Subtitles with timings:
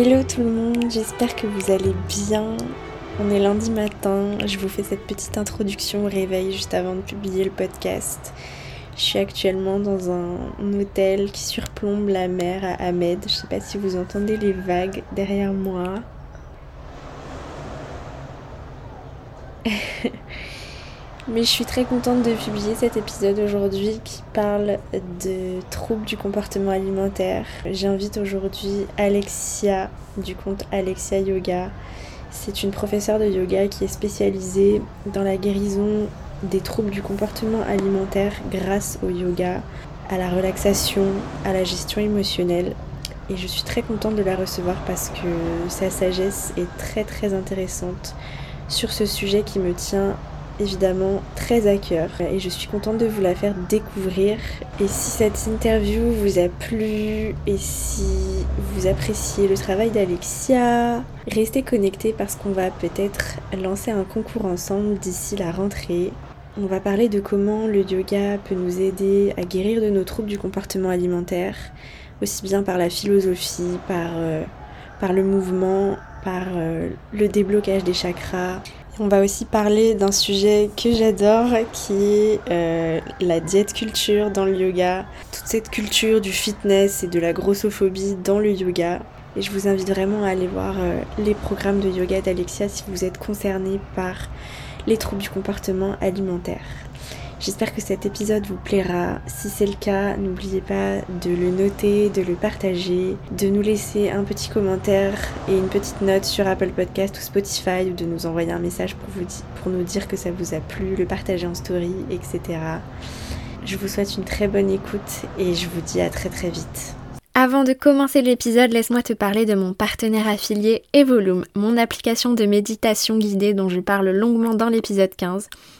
[0.00, 2.56] Hello tout le monde, j'espère que vous allez bien.
[3.20, 7.00] On est lundi matin, je vous fais cette petite introduction au réveil juste avant de
[7.00, 8.32] publier le podcast.
[8.94, 10.36] Je suis actuellement dans un
[10.80, 13.24] hôtel qui surplombe la mer à Ahmed.
[13.26, 15.94] Je sais pas si vous entendez les vagues derrière moi.
[21.38, 26.72] Je suis très contente de publier cet épisode aujourd'hui qui parle de troubles du comportement
[26.72, 27.46] alimentaire.
[27.70, 31.70] J'invite aujourd'hui Alexia du compte Alexia Yoga.
[32.32, 34.82] C'est une professeure de yoga qui est spécialisée
[35.14, 36.08] dans la guérison
[36.42, 39.62] des troubles du comportement alimentaire grâce au yoga,
[40.10, 41.04] à la relaxation,
[41.44, 42.74] à la gestion émotionnelle.
[43.30, 45.28] Et je suis très contente de la recevoir parce que
[45.68, 48.16] sa sagesse est très très intéressante
[48.66, 50.16] sur ce sujet qui me tient
[50.60, 54.38] évidemment très à cœur et je suis contente de vous la faire découvrir.
[54.80, 58.04] Et si cette interview vous a plu et si
[58.72, 64.98] vous appréciez le travail d'Alexia, restez connectés parce qu'on va peut-être lancer un concours ensemble
[64.98, 66.12] d'ici la rentrée.
[66.60, 70.28] On va parler de comment le yoga peut nous aider à guérir de nos troubles
[70.28, 71.54] du comportement alimentaire,
[72.20, 74.42] aussi bien par la philosophie, par, euh,
[75.00, 78.60] par le mouvement, par euh, le déblocage des chakras
[79.00, 84.44] on va aussi parler d'un sujet que j'adore qui est euh, la diète culture dans
[84.44, 89.00] le yoga, toute cette culture du fitness et de la grossophobie dans le yoga.
[89.36, 92.82] Et je vous invite vraiment à aller voir euh, les programmes de yoga d'Alexia si
[92.88, 94.28] vous êtes concerné par
[94.86, 96.62] les troubles du comportement alimentaire.
[97.40, 99.20] J'espère que cet épisode vous plaira.
[99.28, 104.10] Si c'est le cas, n'oubliez pas de le noter, de le partager, de nous laisser
[104.10, 105.16] un petit commentaire
[105.48, 108.96] et une petite note sur Apple Podcast ou Spotify ou de nous envoyer un message
[108.96, 112.58] pour, vous nous dire que ça vous a plu, le partager en story, etc.
[113.64, 116.96] Je vous souhaite une très bonne écoute et je vous dis à très très vite.
[117.40, 122.44] Avant de commencer l'épisode, laisse-moi te parler de mon partenaire affilié Evolume, mon application de
[122.46, 125.48] méditation guidée dont je parle longuement dans l'épisode 15.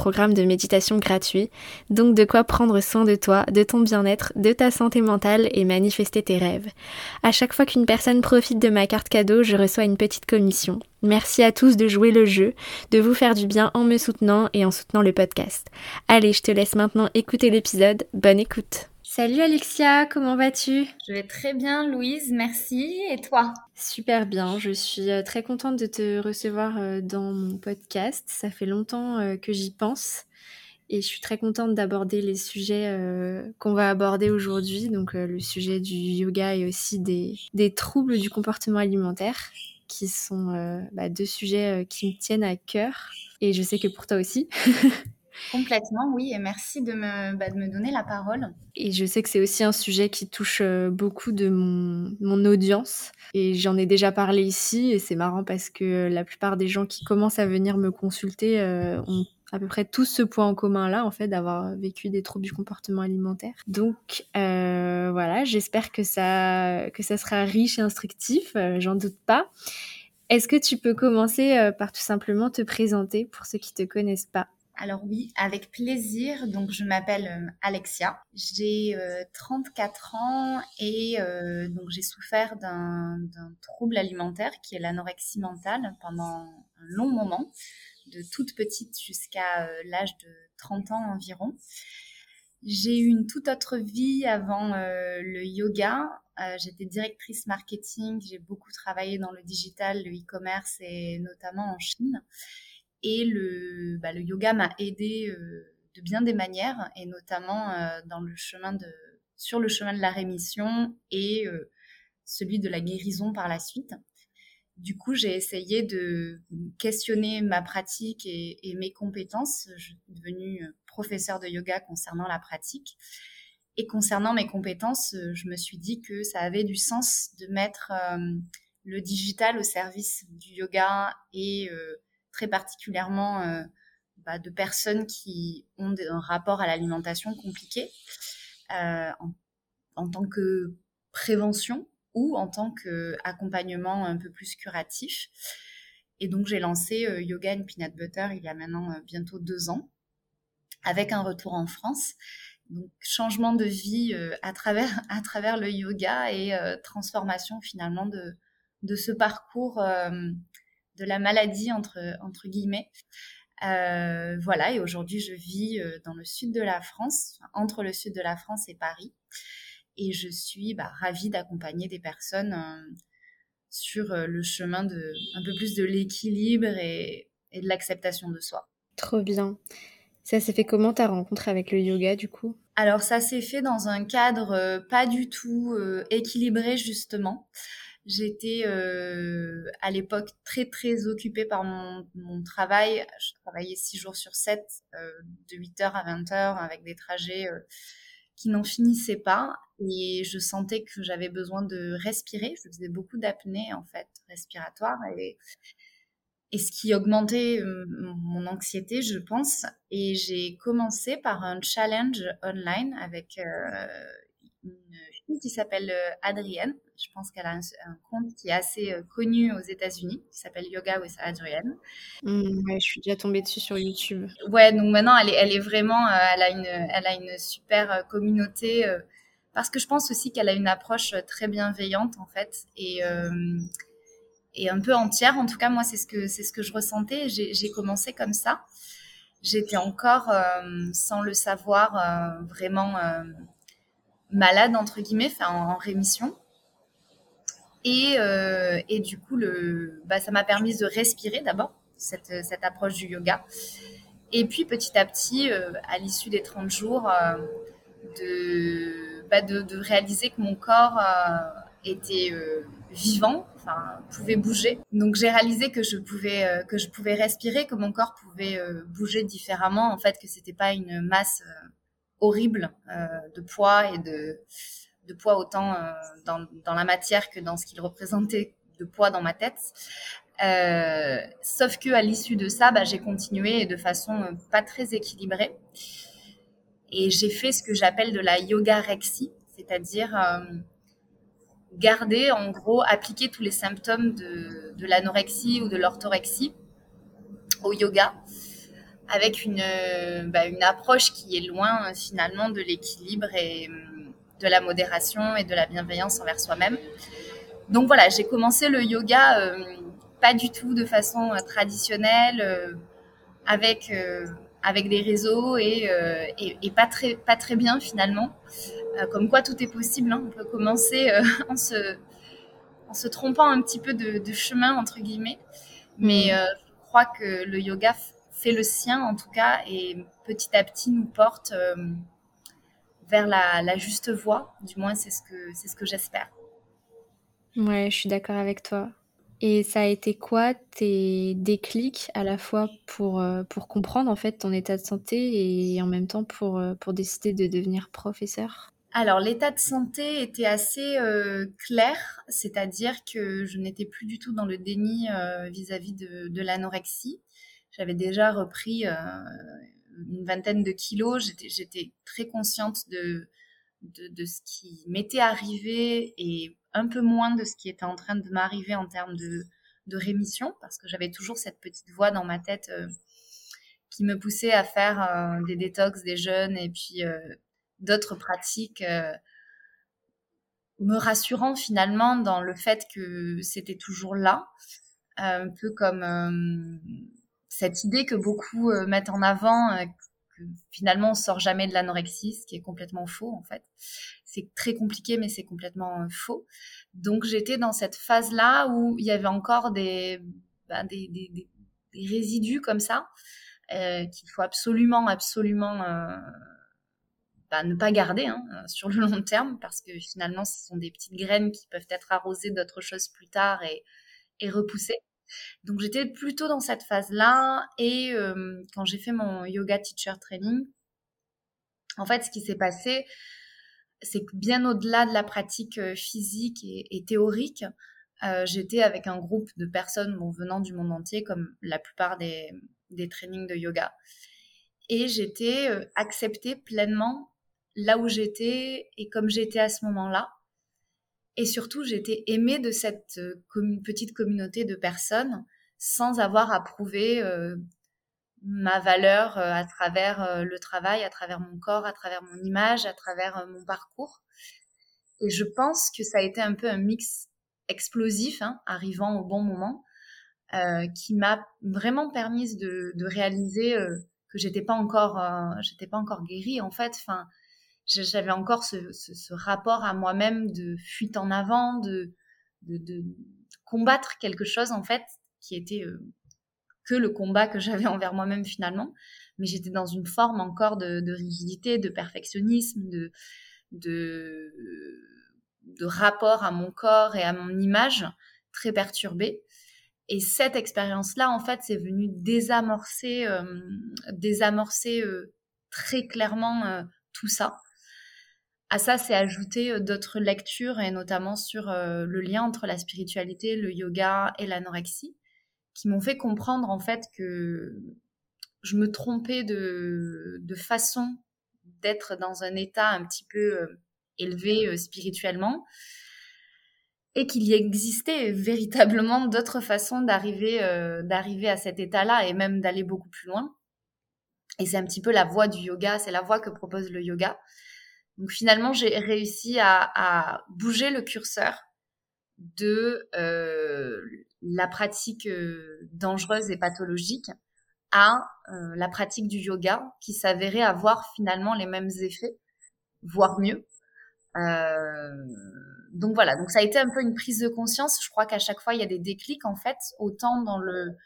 [0.00, 1.50] programme de méditation gratuit,
[1.90, 5.66] donc de quoi prendre soin de toi, de ton bien-être, de ta santé mentale et
[5.66, 6.68] manifester tes rêves.
[7.22, 10.80] À chaque fois qu'une personne profite de ma carte cadeau, je reçois une petite commission.
[11.02, 12.54] Merci à tous de jouer le jeu,
[12.92, 15.66] de vous faire du bien en me soutenant et en soutenant le podcast.
[16.08, 18.04] Allez, je te laisse maintenant écouter l'épisode.
[18.14, 18.89] Bonne écoute.
[19.12, 20.86] Salut Alexia, comment vas-tu?
[21.08, 22.96] Je vais très bien Louise, merci.
[23.10, 23.52] Et toi?
[23.74, 28.22] Super bien, je suis euh, très contente de te recevoir euh, dans mon podcast.
[28.28, 30.26] Ça fait longtemps euh, que j'y pense
[30.90, 32.96] et je suis très contente d'aborder les sujets
[33.58, 38.30] qu'on va aborder aujourd'hui, donc le sujet du yoga et aussi des, des troubles du
[38.30, 39.36] comportement alimentaire,
[39.88, 43.10] qui sont bah, deux sujets qui me tiennent à cœur.
[43.40, 44.48] Et je sais que pour toi aussi.
[45.52, 48.52] Complètement, oui, et merci de me, bah, de me donner la parole.
[48.76, 52.44] Et je sais que c'est aussi un sujet qui touche euh, beaucoup de mon, mon
[52.44, 53.12] audience.
[53.34, 56.86] Et j'en ai déjà parlé ici, et c'est marrant parce que la plupart des gens
[56.86, 60.54] qui commencent à venir me consulter euh, ont à peu près tous ce point en
[60.54, 63.54] commun là, en fait, d'avoir vécu des troubles du comportement alimentaire.
[63.66, 69.50] Donc euh, voilà, j'espère que ça, que ça sera riche et instructif, j'en doute pas.
[70.28, 74.28] Est-ce que tu peux commencer par tout simplement te présenter pour ceux qui te connaissent
[74.32, 74.46] pas?
[74.76, 76.48] Alors oui, avec plaisir.
[76.48, 78.96] Donc je m'appelle euh, Alexia, j'ai
[79.34, 83.20] 34 euh, ans et euh, donc j'ai souffert d'un
[83.60, 87.52] trouble alimentaire qui est l'anorexie mentale pendant un long moment,
[88.06, 91.54] de toute petite jusqu'à l'âge de 30 ans environ.
[92.62, 96.08] J'ai eu une toute autre vie avant le yoga.
[96.58, 102.22] J'étais directrice marketing, j'ai beaucoup travaillé dans le digital, le e-commerce et notamment en Chine.
[103.02, 108.00] Et le, bah, le yoga m'a aidé euh, de bien des manières, et notamment euh,
[108.06, 108.86] dans le chemin de,
[109.36, 111.70] sur le chemin de la rémission et euh,
[112.24, 113.94] celui de la guérison par la suite.
[114.76, 116.40] Du coup, j'ai essayé de
[116.78, 119.68] questionner ma pratique et, mes compétences.
[119.76, 122.96] Je suis devenue professeure de yoga concernant la pratique.
[123.76, 127.92] Et concernant mes compétences, je me suis dit que ça avait du sens de mettre
[128.84, 131.68] le digital au service du yoga et
[132.32, 133.62] très particulièrement euh,
[134.18, 137.90] bah, de personnes qui ont un rapport à l'alimentation compliqué
[138.72, 139.10] euh,
[139.96, 140.74] en, tant que
[141.12, 145.28] prévention ou en tant qu'accompagnement un peu plus curatif.
[146.20, 149.90] Et donc j'ai lancé Yoga and Peanut Butter il y a maintenant bientôt deux ans,
[150.84, 152.12] avec un retour en France.
[152.68, 156.52] Donc changement de vie à, travers, à travers le yoga et
[156.84, 158.36] transformation finalement de,
[158.82, 159.82] de ce parcours
[161.00, 162.90] de la maladie entre, entre guillemets.
[163.62, 167.92] Euh, voilà, et aujourd'hui, je vis euh, dans le sud de la France, entre le
[167.92, 169.12] sud de la France et Paris.
[169.96, 172.94] Et je suis bah, ravie d'accompagner des personnes euh,
[173.68, 178.68] sur le chemin de un peu plus de l'équilibre et, de l'acceptation de soi.
[178.96, 179.58] Trop bien.
[180.24, 182.56] Ça s'est fait comment ta rencontre avec le yoga du coup?
[182.76, 185.76] Alors ça s'est fait dans un cadre pas du tout
[186.10, 187.48] équilibré justement.
[188.10, 193.06] J'étais euh, à l'époque très très occupée par mon, travail.
[193.20, 194.60] Je travaillais six jours sur 7,
[194.94, 195.12] euh,
[195.48, 197.60] de 8h à 20h, avec des trajets euh,
[198.34, 199.54] qui n'en finissaient pas.
[199.78, 202.56] Et je sentais que j'avais besoin de respirer.
[202.56, 205.38] Je faisais beaucoup d'apnée en fait respiratoire et,
[206.50, 209.66] et ce qui augmentait mon anxiété, je pense.
[209.92, 213.38] Et j'ai commencé par un challenge online avec
[214.64, 214.74] une
[215.38, 215.92] qui s'appelle
[216.22, 220.38] Adrienne je pense qu'elle a un, compte qui est assez euh, connu aux États-Unis, qui
[220.38, 221.76] s'appelle Yoga with Adrienne.
[222.22, 224.28] Mmh, je suis déjà tombée dessus sur YouTube.
[224.48, 227.38] Ouais, donc maintenant, elle est, elle est vraiment, euh, elle, a une, elle a une
[227.38, 228.84] super euh, communauté,
[229.54, 233.00] parce que je pense aussi qu'elle a une approche très bienveillante, en fait, et,
[234.54, 235.38] et un peu entière.
[235.38, 237.28] En tout cas, moi, c'est ce que, c'est ce que je ressentais.
[237.28, 238.64] J'ai commencé comme ça.
[239.42, 240.32] J'étais encore,
[240.92, 242.94] sans le savoir, vraiment
[244.32, 246.34] malade, entre guillemets, enfin, en rémission.
[247.84, 252.62] Et, euh, et du coup, le, bah, ça m'a permis de respirer d'abord, cette, cette,
[252.62, 253.44] approche du yoga.
[254.32, 257.38] Et puis petit à petit, euh, à l'issue des 30 jours, euh,
[258.18, 261.00] de, bah, de, de, réaliser que mon corps
[261.84, 262.32] était
[262.90, 263.76] vivant, enfin,
[264.10, 264.78] pouvait bouger.
[264.92, 269.24] Donc j'ai réalisé que je pouvais, que je pouvais respirer, que mon corps pouvait bouger
[269.24, 271.42] différemment, en fait, que c'était pas une masse
[272.20, 272.70] horrible
[273.34, 274.40] de poids et de
[275.10, 275.92] de poids autant euh,
[276.24, 279.72] dans, dans, la matière que dans ce qu'il représentait de poids dans ma tête.
[280.42, 284.94] Euh, sauf que à l'issue de ça, bah, j'ai continué de façon euh, pas très
[284.94, 285.54] équilibrée.
[286.92, 290.10] Et j'ai fait ce que j'appelle de la yoga rexie, c'est-à-dire
[291.74, 296.52] garder, en gros, appliquer tous les symptômes de, de l'anorexie ou de l'orthorexie
[297.62, 298.12] au yoga,
[299.10, 299.62] avec une,
[300.26, 303.68] bah, une approche qui est loin finalement de l'équilibre et,
[304.40, 306.78] de la modération et de la bienveillance envers soi-même.
[307.68, 309.64] Donc voilà, j'ai commencé le yoga euh,
[310.20, 312.74] pas du tout de façon euh, traditionnelle, euh,
[313.46, 313.92] avec,
[314.62, 315.88] avec des réseaux et,
[316.38, 318.30] et, pas, très, pas très bien finalement.
[319.10, 320.22] comme quoi tout est possible, hein.
[320.26, 321.10] on peut commencer
[321.48, 321.96] en, se,
[322.88, 325.38] en se trompant un petit peu de, de chemin, entre guillemets.
[325.98, 326.46] Mais mm.
[326.68, 327.96] je crois que le yoga
[328.40, 331.52] fait le sien en tout cas et petit à petit nous porte
[333.10, 334.54] vers la, juste voie.
[334.62, 336.30] Du moins, c'est ce que, c'est ce que j'espère.
[337.56, 338.88] Ouais, je suis d'accord avec toi.
[339.42, 344.16] Et ça a été quoi tes déclics à la fois pour, euh, pour comprendre en
[344.16, 347.88] fait ton état de santé et en même temps pour, euh, pour décider de devenir
[347.88, 348.70] professeur?
[348.92, 354.34] Alors l'état de santé était assez euh, clair, c'est-à-dire que je n'étais plus du tout
[354.34, 355.08] dans le déni
[355.50, 357.20] vis-à-vis de, de l'anorexie.
[357.72, 361.32] J'avais déjà repris une vingtaine de kilos.
[361.40, 363.28] J'étais très consciente de,
[363.82, 368.16] de, ce qui m'était arrivé et un peu moins de ce qui était en train
[368.16, 369.44] de m'arriver en termes de,
[369.86, 372.86] de, rémission, parce que j'avais toujours cette petite voix dans ma tête euh,
[373.90, 377.18] qui me poussait à faire euh, des détox, des jeûnes et puis euh,
[377.80, 378.84] d'autres pratiques
[380.78, 384.48] me rassurant finalement dans le fait que c'était toujours là,
[385.16, 386.80] un peu comme
[387.60, 391.74] cette idée que beaucoup euh, mettent en avant, euh, que finalement on sort jamais de
[391.74, 393.62] l'anorexie, ce qui est complètement faux en fait.
[394.24, 396.46] C'est très compliqué, mais c'est complètement euh, faux.
[396.94, 400.22] Donc j'étais dans cette phase-là où il y avait encore des,
[400.68, 400.88] ben,
[401.92, 403.08] résidus comme ça
[403.68, 405.78] qu'il faut absolument, absolument
[407.50, 410.90] ben, ne pas garder hein, sur le long terme parce que finalement ce sont des
[410.90, 413.60] petites graines qui peuvent être arrosées d'autres choses plus tard
[414.40, 414.98] et repoussées.
[415.64, 420.66] Donc j'étais plutôt dans cette phase-là et euh, quand j'ai fait mon yoga teacher training,
[421.98, 423.06] en fait ce qui s'est passé,
[424.02, 427.64] c'est que bien au-delà de la pratique euh, physique et, théorique,
[428.22, 432.50] euh, j'étais avec un groupe de personnes venant du monde entier, comme la plupart des,
[432.90, 433.92] des trainings de yoga.
[434.88, 437.30] Et j'étais acceptée pleinement
[437.76, 440.28] là où j'étais et comme j'étais à ce moment-là.
[441.36, 443.20] Et surtout, j'étais aimée de cette
[443.84, 445.44] petite communauté de personnes
[445.78, 447.22] sans avoir à prouver
[448.42, 452.92] ma valeur à travers le travail, à travers mon corps, à travers mon image, à
[452.92, 454.20] travers mon parcours.
[455.20, 457.28] Et je pense que ça a été un peu un mix
[457.68, 459.84] explosif, hein, arrivant au bon moment,
[460.54, 463.96] euh, qui m'a vraiment permis de, réaliser euh,
[464.30, 466.92] que j'étais pas encore, euh, j'étais pas encore guérie en fait.
[466.96, 467.26] Enfin,
[467.90, 472.12] j'avais encore ce, rapport à moi-même de fuite en avant, de,
[473.64, 475.02] combattre quelque chose en fait
[475.40, 476.02] qui était euh,
[476.84, 478.92] que le combat que j'avais envers moi-même finalement.
[479.38, 483.12] Mais j'étais dans une forme encore de, rigidité, de perfectionnisme, de,
[485.82, 488.06] rapport à mon corps et à mon image
[488.52, 489.40] très perturbée.
[490.08, 493.44] Et cette expérience-là, en fait, c'est venu désamorcer, euh,
[494.12, 495.26] euh,
[495.70, 497.56] très clairement tout ça.
[498.70, 503.72] À ça, c'est ajouté d'autres lectures, et notamment sur le lien entre la spiritualité, le
[503.72, 505.16] yoga et l'anorexie,
[505.74, 507.74] qui m'ont fait comprendre, en fait, que
[508.62, 511.16] je me trompais de, façon
[511.64, 513.68] d'être dans un état un petit peu
[514.18, 515.64] élevé euh, spirituellement
[517.14, 522.60] et qu'il y existait véritablement d'autres façons d'arriver euh, d'arriver à cet état-là et même
[522.60, 523.54] d'aller beaucoup plus loin.
[524.58, 527.02] Et c'est un petit peu la voie du yoga, c'est la voie que propose le
[527.02, 527.38] yoga.
[528.20, 531.58] Donc finalement, j'ai réussi à, bouger le curseur
[532.38, 534.00] de euh,
[534.42, 535.28] la pratique
[535.92, 537.30] dangereuse et pathologique
[537.90, 538.24] à
[538.76, 542.38] la pratique du yoga qui s'avérait avoir finalement les mêmes effets,
[543.02, 543.66] voire mieux.
[544.36, 545.26] Euh,
[545.92, 547.98] donc voilà, donc ça a été un peu une prise de conscience.
[548.02, 550.96] Je crois qu'à chaque fois il y a des déclics en fait, autant dans le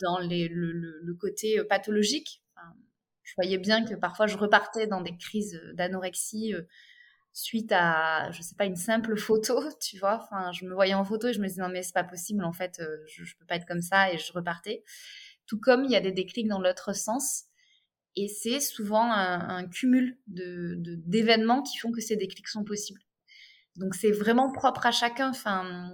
[0.00, 2.42] dans les, le, le, côté euh, pathologique.
[3.30, 6.62] Je voyais bien que parfois je repartais dans des crises d'anorexie euh,
[7.32, 10.20] suite à, je sais pas, une simple photo, tu vois.
[10.24, 12.44] Enfin, je me voyais en photo et je me disais non mais c'est pas possible
[12.44, 14.82] en fait, je, je peux pas être comme ça et je repartais.
[15.46, 17.44] Tout comme il y a des déclics dans l'autre sens.
[18.16, 23.00] Et c'est souvent un, cumul d'événements de, qui font que ces déclics sont possibles.
[23.76, 25.30] Donc c'est vraiment propre à chacun.
[25.30, 25.92] Enfin,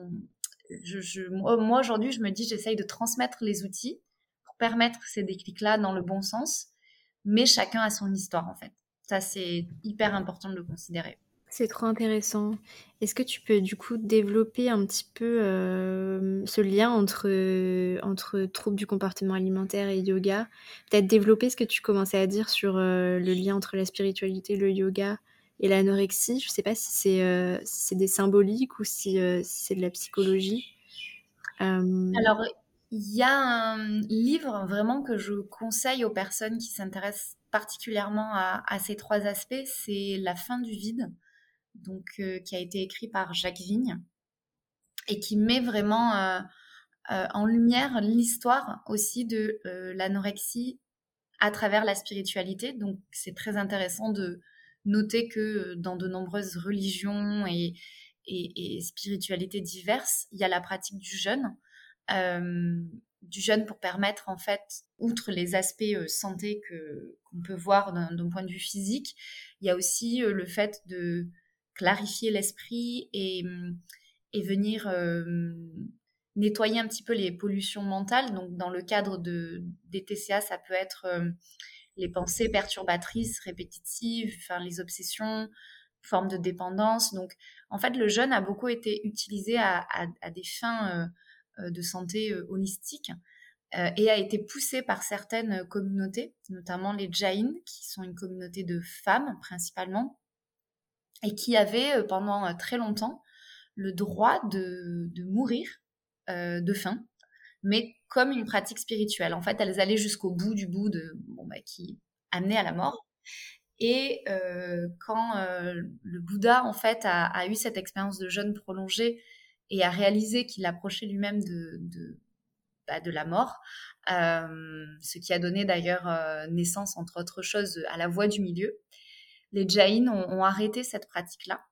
[1.31, 4.01] moi aujourd'hui, je me dis, j'essaye de transmettre les outils
[4.45, 6.69] pour permettre ces déclics-là dans le bon sens,
[7.27, 8.73] mais chacun a son histoire en fait.
[9.03, 11.19] Ça, c'est hyper important de le considérer.
[11.49, 12.59] C'est trop intéressant.
[13.01, 17.29] Est-ce que tu peux du coup développer un petit peu euh, ce lien entre,
[18.03, 20.49] entre troubles du comportement alimentaire et yoga?
[20.91, 24.57] Peut-être développer ce que tu commençais à dire sur euh, le lien entre la spiritualité,
[24.57, 25.19] le yoga
[25.61, 26.41] et l'anorexie.
[26.41, 29.91] Je ne sais pas si c'est euh, si des symboliques ou si, c'est de la
[29.91, 30.67] psychologie.
[31.59, 32.43] Alors,
[32.97, 38.79] il y a un livre vraiment que je conseille aux personnes qui s'intéressent particulièrement à,
[38.79, 41.13] ces trois aspects, c'est La fin du vide
[41.75, 43.99] donc euh, qui a été écrit par Jacques Vigne
[45.09, 46.41] et qui met vraiment euh,
[47.11, 49.61] euh, en lumière l'histoire aussi de
[49.95, 50.81] l'anorexie
[51.39, 52.73] à travers la spiritualité.
[52.73, 54.41] Donc c'est très intéressant de
[54.85, 57.75] noter que dans de nombreuses religions et,
[58.81, 61.57] spiritualités diverses, il y a la pratique du jeûne.
[62.09, 68.31] Du jeûne pour permettre en fait, outre les aspects santé que qu'on peut voir d'un
[68.31, 69.17] point de vue physique,
[69.61, 71.29] il y a aussi le fait de
[71.75, 73.45] clarifier l'esprit et,
[74.33, 75.55] et venir euh,
[76.37, 78.35] nettoyer un petit peu les pollutions mentales.
[78.35, 81.31] Donc, dans le cadre de, des TCA, ça peut être euh,
[81.97, 85.49] les pensées perturbatrices, répétitives, enfin, les obsessions,
[86.03, 87.15] formes de dépendance.
[87.15, 87.33] Donc,
[87.71, 89.87] en fait, le jeûne a beaucoup été utilisé à,
[90.35, 91.07] des fins euh,
[91.59, 93.11] de santé holistique
[93.73, 98.81] et a été poussé par certaines communautés, notamment les Jain, qui sont une communauté de
[98.81, 100.19] femmes principalement,
[101.23, 103.23] et qui avaient euh, pendant euh, très longtemps
[103.75, 105.69] le droit de, mourir
[106.31, 107.05] euh, de faim,
[107.63, 109.35] mais comme une pratique spirituelle.
[109.35, 111.13] En fait, elles allaient jusqu'au bout du bout de
[111.45, 111.99] bah, qui
[112.31, 113.07] amenait à la mort.
[113.79, 114.25] Et
[115.07, 119.23] quand le Bouddha en fait a, eu cette expérience de jeûne prolongé
[119.71, 122.21] et a réalisé qu'il approchait lui-même de, de,
[122.87, 123.61] bah, la mort,
[124.09, 126.09] ce qui a donné d'ailleurs
[126.51, 128.79] naissance, entre autres choses, à la voie du milieu,
[129.53, 131.65] les Jains ont, arrêté cette pratique-là.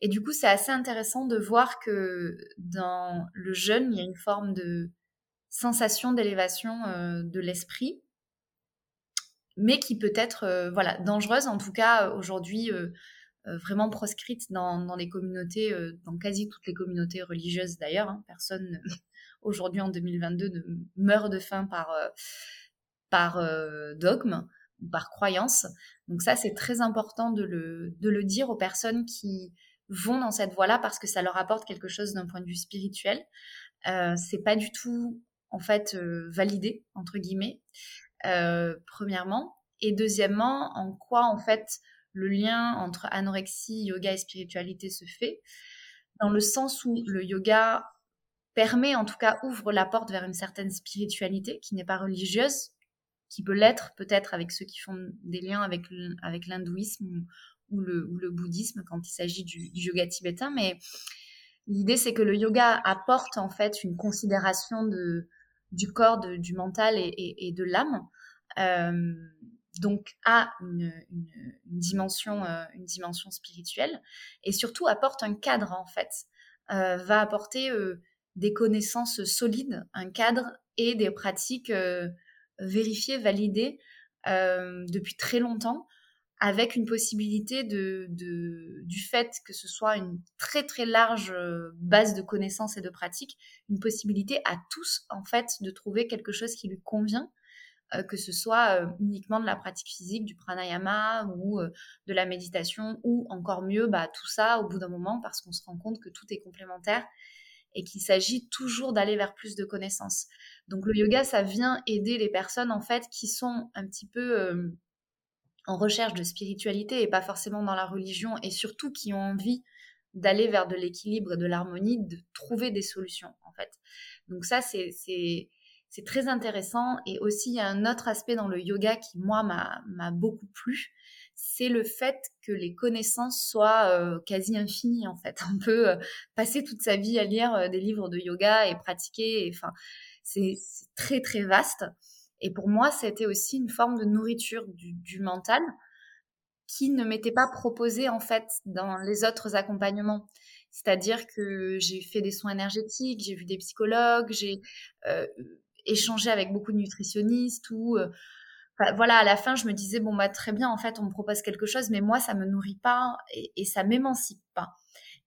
[0.00, 4.04] Et du coup, c'est assez intéressant de voir que dans le jeûne, il y a
[4.04, 4.90] une forme de
[5.50, 8.00] sensation d'élévation euh, de l'esprit,
[9.56, 12.88] mais qui peut être euh, voilà, dangereuse, en tout cas aujourd'hui euh,
[13.46, 18.08] vraiment proscrite dans, les communautés, dans quasi toutes les communautés religieuses d'ailleurs.
[18.08, 18.24] Hein.
[18.26, 18.80] Personne
[19.42, 20.62] aujourd'hui en 2022 ne
[20.96, 21.90] meurt de faim par,
[23.08, 23.40] par
[23.96, 24.46] dogme
[24.80, 25.66] ou par croyance.
[26.08, 29.52] Donc ça, c'est très important de le, de le dire aux personnes qui
[29.88, 32.56] vont dans cette voie-là parce que ça leur apporte quelque chose d'un point de vue
[32.56, 33.24] spirituel.
[33.86, 35.20] Euh, c'est pas du tout
[35.50, 35.96] en fait
[36.28, 37.60] validé entre guillemets.
[38.86, 41.80] premièrement, et deuxièmement, en quoi en fait
[42.12, 45.40] le lien entre anorexie, yoga et spiritualité se fait,
[46.20, 47.84] dans le sens où le yoga
[48.54, 52.70] permet, en tout cas, ouvre la porte vers une certaine spiritualité qui n'est pas religieuse,
[53.28, 55.86] qui peut l'être peut-être avec ceux qui font des liens avec,
[56.46, 57.26] l'hindouisme
[57.70, 60.50] ou, le, le, bouddhisme quand il s'agit du, yoga tibétain.
[60.50, 60.76] Mais
[61.68, 65.28] l'idée, c'est que le yoga apporte en fait une considération de,
[65.70, 68.06] du corps, du mental et, de l'âme.
[68.58, 69.14] Euh,
[69.80, 70.92] donc a une,
[71.64, 74.02] dimension, euh, une dimension spirituelle
[74.44, 76.10] et surtout apporte un cadre en fait,
[76.70, 78.02] euh, va apporter euh,
[78.36, 81.72] des connaissances solides, un cadre et des pratiques
[82.58, 83.80] vérifiées, validées
[84.26, 85.88] depuis très longtemps,
[86.38, 91.34] avec une possibilité de, du fait que ce soit une très très large
[91.74, 93.36] base de connaissances et de pratiques,
[93.68, 97.30] une possibilité à tous en fait de trouver quelque chose qui lui convient
[98.08, 101.70] que ce soit euh, uniquement de la pratique physique, du pranayama ou euh,
[102.06, 105.52] de la méditation, ou encore mieux, bah, tout ça au bout d'un moment, parce qu'on
[105.52, 107.04] se rend compte que tout est complémentaire
[107.74, 110.26] et qu'il s'agit toujours d'aller vers plus de connaissances.
[110.68, 114.72] Donc le yoga, ça vient aider les personnes en fait qui sont un petit peu
[115.66, 119.62] en recherche de spiritualité et pas forcément dans la religion, et surtout qui ont envie
[120.14, 123.70] d'aller vers de l'équilibre et de l'harmonie, de trouver des solutions en fait.
[124.26, 124.90] Donc ça, c'est
[125.90, 126.98] c'est très intéressant.
[127.04, 130.46] Et aussi, il y a un autre aspect dans le yoga qui, moi, m'a beaucoup
[130.54, 130.92] plu.
[131.34, 135.40] C'est le fait que les connaissances soient euh, quasi infinies, en fait.
[135.52, 135.96] On peut euh,
[136.36, 139.50] passer toute sa vie à lire euh, des livres de yoga et pratiquer.
[139.52, 139.72] Enfin,
[140.22, 140.54] c'est
[140.96, 141.84] très, très vaste.
[142.40, 145.60] Et pour moi, c'était aussi une forme de nourriture du, du mental
[146.68, 150.28] qui ne m'était pas proposée, en fait, dans les autres accompagnements.
[150.70, 154.60] C'est-à-dire que j'ai fait des soins énergétiques, j'ai vu des psychologues, j'ai
[155.86, 158.08] échanger avec beaucoup de nutritionnistes ou euh,
[158.96, 161.10] voilà, à la fin, je me disais, bon, bah, très bien, en fait, on me
[161.10, 164.74] propose quelque chose, mais moi, ça me nourrit pas et, ça m'émancipe pas.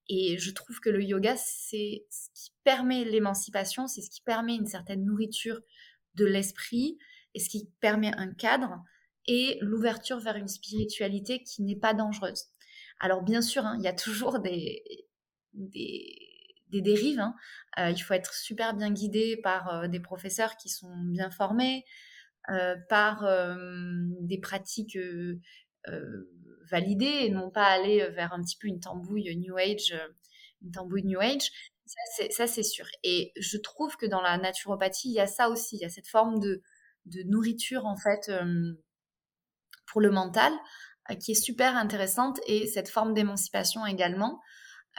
[0.09, 4.55] Et je trouve que le yoga, c'est ce qui permet l'émancipation, c'est ce qui permet
[4.55, 5.61] une certaine nourriture
[6.15, 6.97] de l'esprit
[7.35, 8.81] et ce qui permet un cadre
[9.27, 12.45] et l'ouverture vers une spiritualité qui n'est pas dangereuse.
[12.99, 14.83] Alors, bien sûr, hein, il y a toujours des,
[16.73, 17.19] des dérives.
[17.19, 17.35] Hein.
[17.79, 21.85] Euh, il faut être super bien guidé par euh, des professeurs qui sont bien formés,
[22.49, 23.25] euh, par
[24.21, 24.97] des pratiques
[26.69, 29.95] validées et non pas aller vers un petit peu une tambouille New Age,
[30.61, 31.51] une tambouille New Age.
[32.31, 32.85] Ça, c'est sûr.
[33.03, 35.77] Et je trouve que dans la naturopathie, il y a ça aussi.
[35.77, 36.61] Il y a cette forme de,
[37.05, 38.31] de nourriture, en fait,
[39.85, 40.51] pour le mental,
[41.21, 44.41] qui est super intéressante et cette forme d'émancipation également.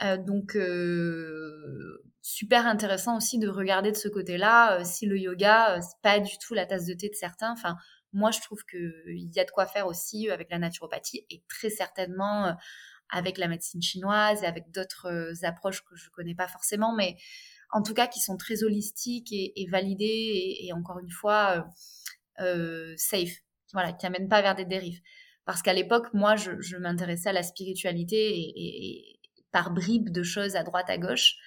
[0.03, 4.79] Euh, donc, euh, super intéressant aussi de regarder de ce côté-là.
[4.79, 7.51] Euh, si le yoga, c'est pas du tout la tasse de thé de certains.
[7.51, 7.77] Enfin,
[8.13, 11.69] moi, je trouve qu'il y a de quoi faire aussi avec la naturopathie et très
[11.69, 12.55] certainement
[13.09, 17.17] avec la médecine chinoise et avec d'autres approches que je connais pas forcément, mais
[17.71, 21.67] en tout cas qui sont très holistiques et, validées et, encore une fois
[22.97, 23.41] safe,
[23.73, 25.01] voilà, qui amènent pas vers des dérives.
[25.45, 29.14] Parce qu'à l'époque, moi, je, m'intéressais à la spiritualité et,
[29.55, 31.37] par bribes de choses à droite à gauche.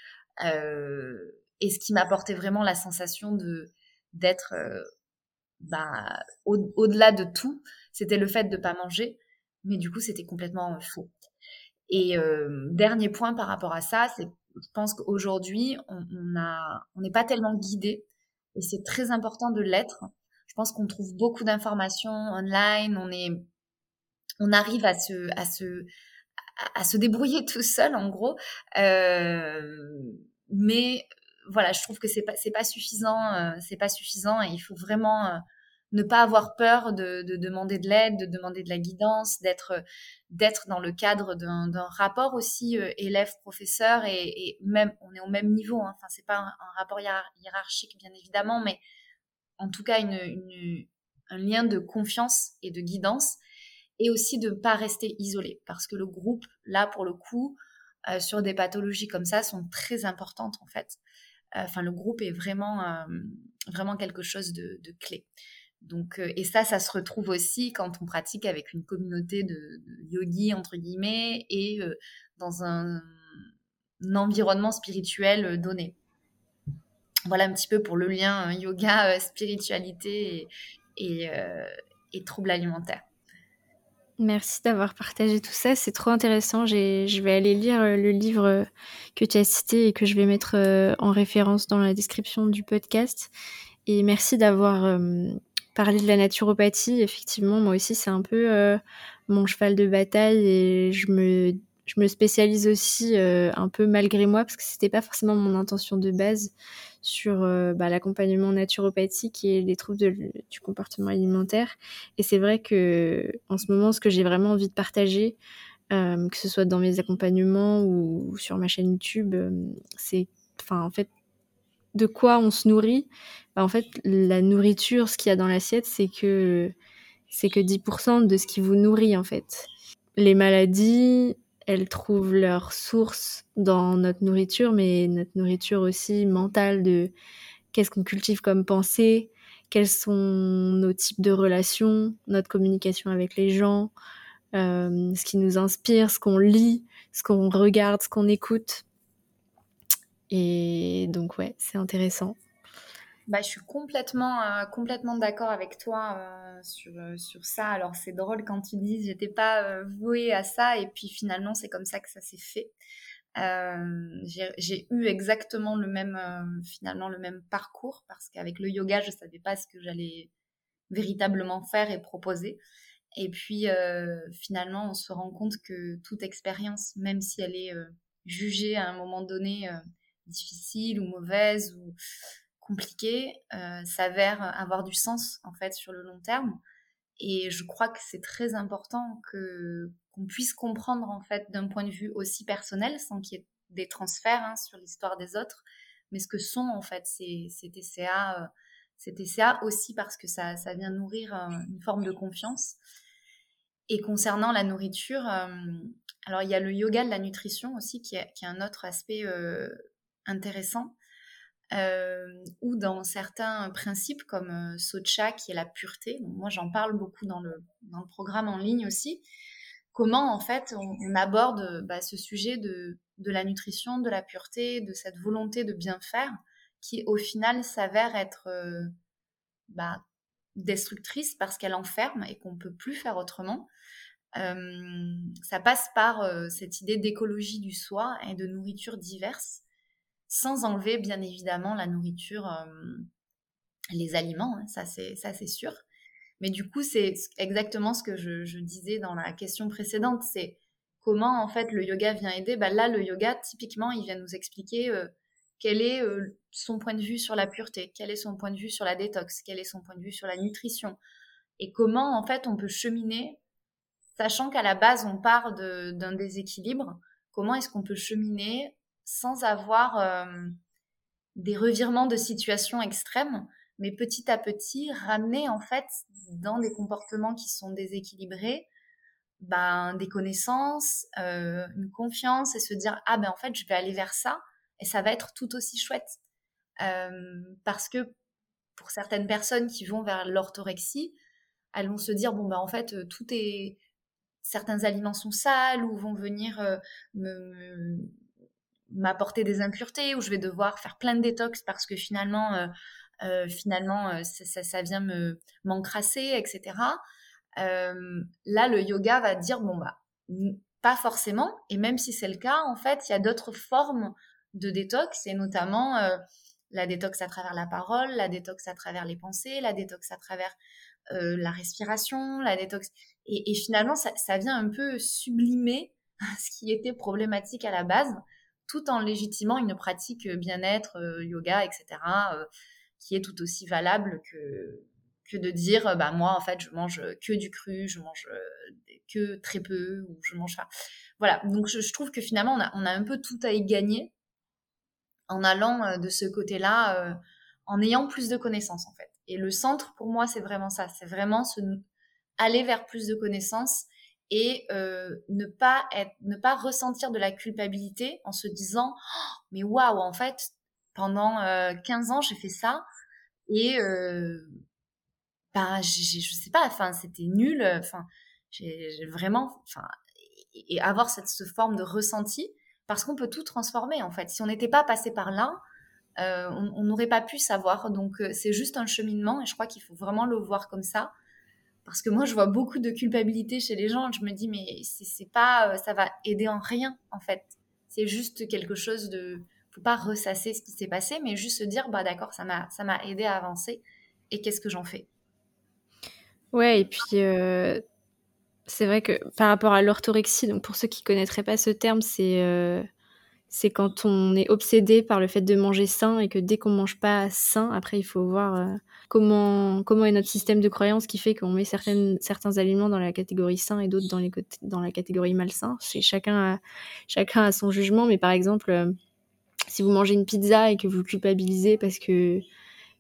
[0.43, 1.15] Euh,
[1.61, 3.71] et ce qui m'apportait vraiment la sensation de
[4.15, 4.83] d'être euh,
[5.61, 9.19] bah, au-delà de tout, c'était le fait de pas manger.
[9.65, 11.11] Mais du coup, c'était complètement euh, faux.
[11.91, 12.17] Et
[12.71, 16.03] dernier point par rapport à ça, c'est je pense qu'aujourd'hui, on
[16.95, 18.07] on n'est pas tellement guidé
[18.55, 20.05] et c'est très important de l'être.
[20.47, 23.31] Je pense qu'on trouve beaucoup d'informations online, on est
[24.41, 25.85] on arrive à se à se
[26.75, 28.37] à, se débrouiller tout seul, en gros.
[28.77, 29.61] Euh,
[30.51, 31.07] mais
[31.51, 34.59] voilà, je trouve que c'est pas c'est pas suffisant, euh, c'est pas suffisant et il
[34.59, 35.39] faut vraiment euh,
[35.93, 39.83] ne pas avoir peur de, de demander de l'aide, de demander de la guidance, d'être
[40.31, 45.55] d'être dans le cadre d'un rapport aussi élève-professeur et, et, même on est au même
[45.55, 45.81] niveau.
[45.81, 45.95] Hein.
[45.97, 48.79] Enfin, c'est pas un, rapport hiérarchique bien évidemment, mais
[49.57, 50.87] en tout cas une, une,
[51.31, 53.39] un lien de confiance et de guidance
[53.99, 57.57] et aussi de ne pas rester isolé parce que le groupe, là pour le coup,
[58.09, 60.99] euh, sur des pathologies comme ça, sont très importantes en fait.
[61.57, 63.05] Euh, enfin, le groupe est vraiment, euh,
[63.73, 65.27] vraiment quelque chose de, clé.
[65.83, 69.81] Donc, et ça, ça se retrouve aussi quand on pratique avec une communauté de,
[70.11, 71.81] yogis entre guillemets et
[72.39, 73.01] dans un,
[74.15, 75.95] environnement spirituel donné.
[77.27, 80.49] Voilà un petit peu pour le lien yoga, spiritualité
[80.97, 81.31] et,
[82.13, 83.08] et troubles alimentaires.
[84.21, 86.67] Merci d'avoir partagé tout ça, c'est trop intéressant.
[86.67, 88.65] Je vais aller lire euh, le livre euh,
[89.15, 92.47] que tu as cité et que je vais mettre euh, en référence dans la description
[92.47, 93.31] du podcast.
[93.87, 94.99] Et merci d'avoir
[95.75, 97.01] parlé de la naturopathie.
[97.01, 98.79] Effectivement, moi aussi, c'est un peu
[99.29, 101.55] mon cheval de bataille et je me,
[101.87, 105.97] je me spécialise aussi un peu malgré moi parce que c'était pas forcément mon intention
[105.97, 106.53] de base
[107.01, 111.77] sur euh, bah, l'accompagnement naturopathique et les troubles du comportement alimentaire.
[112.19, 115.37] Et c'est vrai que en ce moment, ce que j'ai vraiment envie de partager,
[115.93, 119.51] euh, que ce soit dans mes accompagnements ou, sur ma chaîne YouTube, euh,
[119.97, 120.27] c'est,
[120.61, 121.09] enfin, en fait,
[121.95, 123.07] de quoi on se nourrit.
[123.57, 126.73] Bah, en fait, la nourriture, ce qu'il y a dans l'assiette, c'est que
[127.31, 129.67] c'est que 10% de ce qui vous nourrit en fait.
[130.17, 131.37] Les maladies,
[131.69, 137.13] elles trouvent leur source dans notre nourriture, mais notre nourriture aussi mentale de
[137.73, 139.31] qu'est-ce qu'on cultive comme pensée,
[139.69, 143.93] quels sont nos types de relations, notre communication avec les gens,
[144.55, 148.87] euh, ce qui nous inspire, ce qu'on lit, ce qu'on regarde, ce qu'on écoute.
[150.31, 152.35] Et donc ouais, c'est intéressant.
[153.29, 157.67] Bah, je suis complètement, euh, complètement d'accord avec toi euh, sur, euh, sur ça.
[157.69, 161.69] Alors, c'est drôle quand tu dis j'étais pas vouée à ça, et puis finalement, c'est
[161.69, 162.71] comme ça que ça s'est fait.
[163.37, 166.19] j'ai eu exactement le même,
[166.65, 170.31] finalement, le même parcours, parce qu'avec le yoga, je savais pas ce que j'allais
[170.91, 172.59] véritablement faire et proposer.
[173.19, 173.67] Et puis,
[174.33, 177.75] finalement, on se rend compte que toute expérience, même si elle est
[178.25, 179.69] jugée à un moment donné
[180.27, 181.95] difficile ou mauvaise, ou
[182.69, 186.61] compliqué euh, s'avère avoir du sens en fait sur le long terme.
[187.19, 191.85] Et je crois que c'est très important que qu'on puisse comprendre en fait d'un point
[191.85, 195.65] de vue aussi personnel, sans qu'il y ait des transferts hein, sur l'histoire des autres,
[196.13, 198.47] mais ce que sont en fait ces, ces TCA, euh,
[198.99, 202.75] ces TCA aussi parce que ça, ça vient nourrir euh, une forme de confiance.
[203.89, 205.25] Et concernant la nourriture,
[206.27, 208.61] alors il y a le yoga de la nutrition aussi qui est, qui est un
[208.61, 209.25] autre aspect
[210.27, 210.95] intéressant
[211.75, 216.19] euh, ou dans certains principes comme euh, Socha qui est la pureté.
[216.23, 219.23] moi j'en parle beaucoup dans le, dans le programme en ligne aussi.
[219.93, 224.81] Comment en fait on, aborde bah, ce sujet de, de la nutrition, de la pureté,
[224.81, 226.33] de cette volonté de bien faire
[226.81, 228.85] qui au final s'avère être euh,
[229.69, 230.07] bah,
[230.57, 233.69] destructrice parce qu'elle enferme et qu'on ne peut plus faire autrement.
[234.35, 239.65] ça passe par cette idée d'écologie du soi et de nourriture diverse
[240.29, 242.97] sans enlever bien évidemment la nourriture, euh,
[243.91, 245.73] les aliments, hein, ça c'est sûr.
[246.41, 250.57] Mais du coup, c'est exactement ce que je, disais dans la question précédente, c'est
[251.01, 252.57] comment en fait le yoga vient aider.
[252.57, 255.09] Bah, là, le yoga, typiquement, il vient nous expliquer euh,
[255.59, 258.59] quel est euh, son point de vue sur la pureté, quel est son point de
[258.59, 260.97] vue sur la détox, quel est son point de vue sur la nutrition,
[261.59, 263.39] et comment en fait on peut cheminer,
[264.17, 267.01] sachant qu'à la base on part d'un déséquilibre.
[267.33, 268.75] Comment est-ce qu'on peut cheminer
[269.09, 270.27] sans avoir euh,
[271.35, 275.87] des revirements de situation extrêmes, mais petit à petit ramener en fait
[276.33, 278.69] dans des comportements qui sont déséquilibrés,
[279.41, 283.75] ben, des connaissances, euh, une confiance et se dire ah ben en fait je vais
[283.75, 284.43] aller vers ça
[284.79, 286.19] et ça va être tout aussi chouette.
[286.83, 288.13] Euh, parce que
[288.77, 291.15] pour certaines personnes qui vont vers l'orthorexie,
[291.73, 293.79] elles vont se dire bon ben en fait tout est
[294.43, 296.61] certains aliments sont sales ou vont venir
[297.15, 297.99] me
[298.91, 302.67] m'apporter des impuretés ou je vais devoir faire plein de détox parce que finalement, euh,
[303.23, 306.77] euh, finalement euh, ça, ça, vient me m'encrasser, etc.
[307.57, 309.99] là, le yoga va dire bon bah
[310.81, 311.57] pas forcément.
[311.71, 314.15] Et même si c'est le cas, en fait, il y a d'autres formes
[314.55, 315.99] de détox et notamment
[316.71, 320.17] la détox à travers la parole, la détox à travers les pensées, la détox à
[320.17, 320.55] travers
[321.11, 322.89] la respiration, la détox.
[323.27, 325.93] Et, et finalement, ça, ça, vient un peu sublimer
[326.39, 328.15] ce qui était problématique à la base
[328.69, 331.87] tout en légitimant une pratique euh, bien-être, euh, yoga, etc.,
[332.35, 332.45] euh,
[333.01, 334.85] qui est tout aussi valable que,
[335.31, 338.27] que de dire, bah, moi, en fait, je mange que du cru, je mange
[339.13, 340.69] que très peu, ou je mange pas.
[341.19, 343.65] Voilà, donc je, trouve que finalement, on a, on a, un peu tout à y
[343.65, 344.13] gagner
[345.29, 347.21] en allant de ce côté-là,
[347.67, 349.11] en ayant plus de connaissances, en fait.
[349.29, 351.61] Et le centre, pour moi, c'est vraiment ça, c'est vraiment se,
[352.37, 353.85] aller vers plus de connaissances
[354.31, 355.89] et euh, ne pas
[356.21, 360.53] ne pas ressentir de la culpabilité en se disant oh, mais waouh en fait
[360.95, 362.85] pendant euh, 15 ans j'ai fait ça
[363.49, 364.39] et euh,
[365.55, 368.07] bah je sais pas enfin c'était nul enfin
[368.51, 369.87] j'ai vraiment enfin
[370.55, 372.49] et, avoir cette, cette forme de ressenti
[372.87, 374.31] parce qu'on peut tout transformer en fait.
[374.31, 375.53] Si on n'était pas passé par là
[376.19, 377.91] euh, on n'aurait pas pu savoir.
[377.91, 380.83] Donc euh, c'est juste un cheminement et je crois qu'il faut vraiment le voir comme
[380.83, 381.13] ça
[381.89, 384.11] parce que moi, je vois beaucoup de culpabilité chez les gens.
[384.13, 387.43] Je me dis, mais c'est pas, ça va aider en rien, en fait.
[387.89, 391.65] C'est juste quelque chose de, faut pas ressasser ce qui s'est passé, mais juste se
[391.65, 393.83] dire, bah d'accord, ça m'a, ça m'a aidé à avancer.
[394.31, 395.09] Et qu'est-ce que j'en fais?
[396.53, 397.81] Ouais, et puis euh,
[398.67, 402.03] c'est vrai que par rapport à l'orthorexie, donc pour ceux qui connaîtraient pas ce terme,
[402.03, 402.83] c'est euh,
[403.49, 406.71] c'est quand on est obsédé par le fait de manger sain et que dès qu'on
[406.71, 408.77] mange pas sain, après il faut voir euh,
[409.09, 413.13] comment comment est notre système de croyance qui fait qu'on met certains aliments dans la
[413.13, 414.21] catégorie sain et d'autres dans
[414.63, 415.79] dans la catégorie malsain.
[415.81, 416.59] Chacun a,
[417.07, 418.93] chacun son jugement, mais par exemple euh,
[419.67, 422.41] si vous mangez une pizza et que vous culpabilisez parce que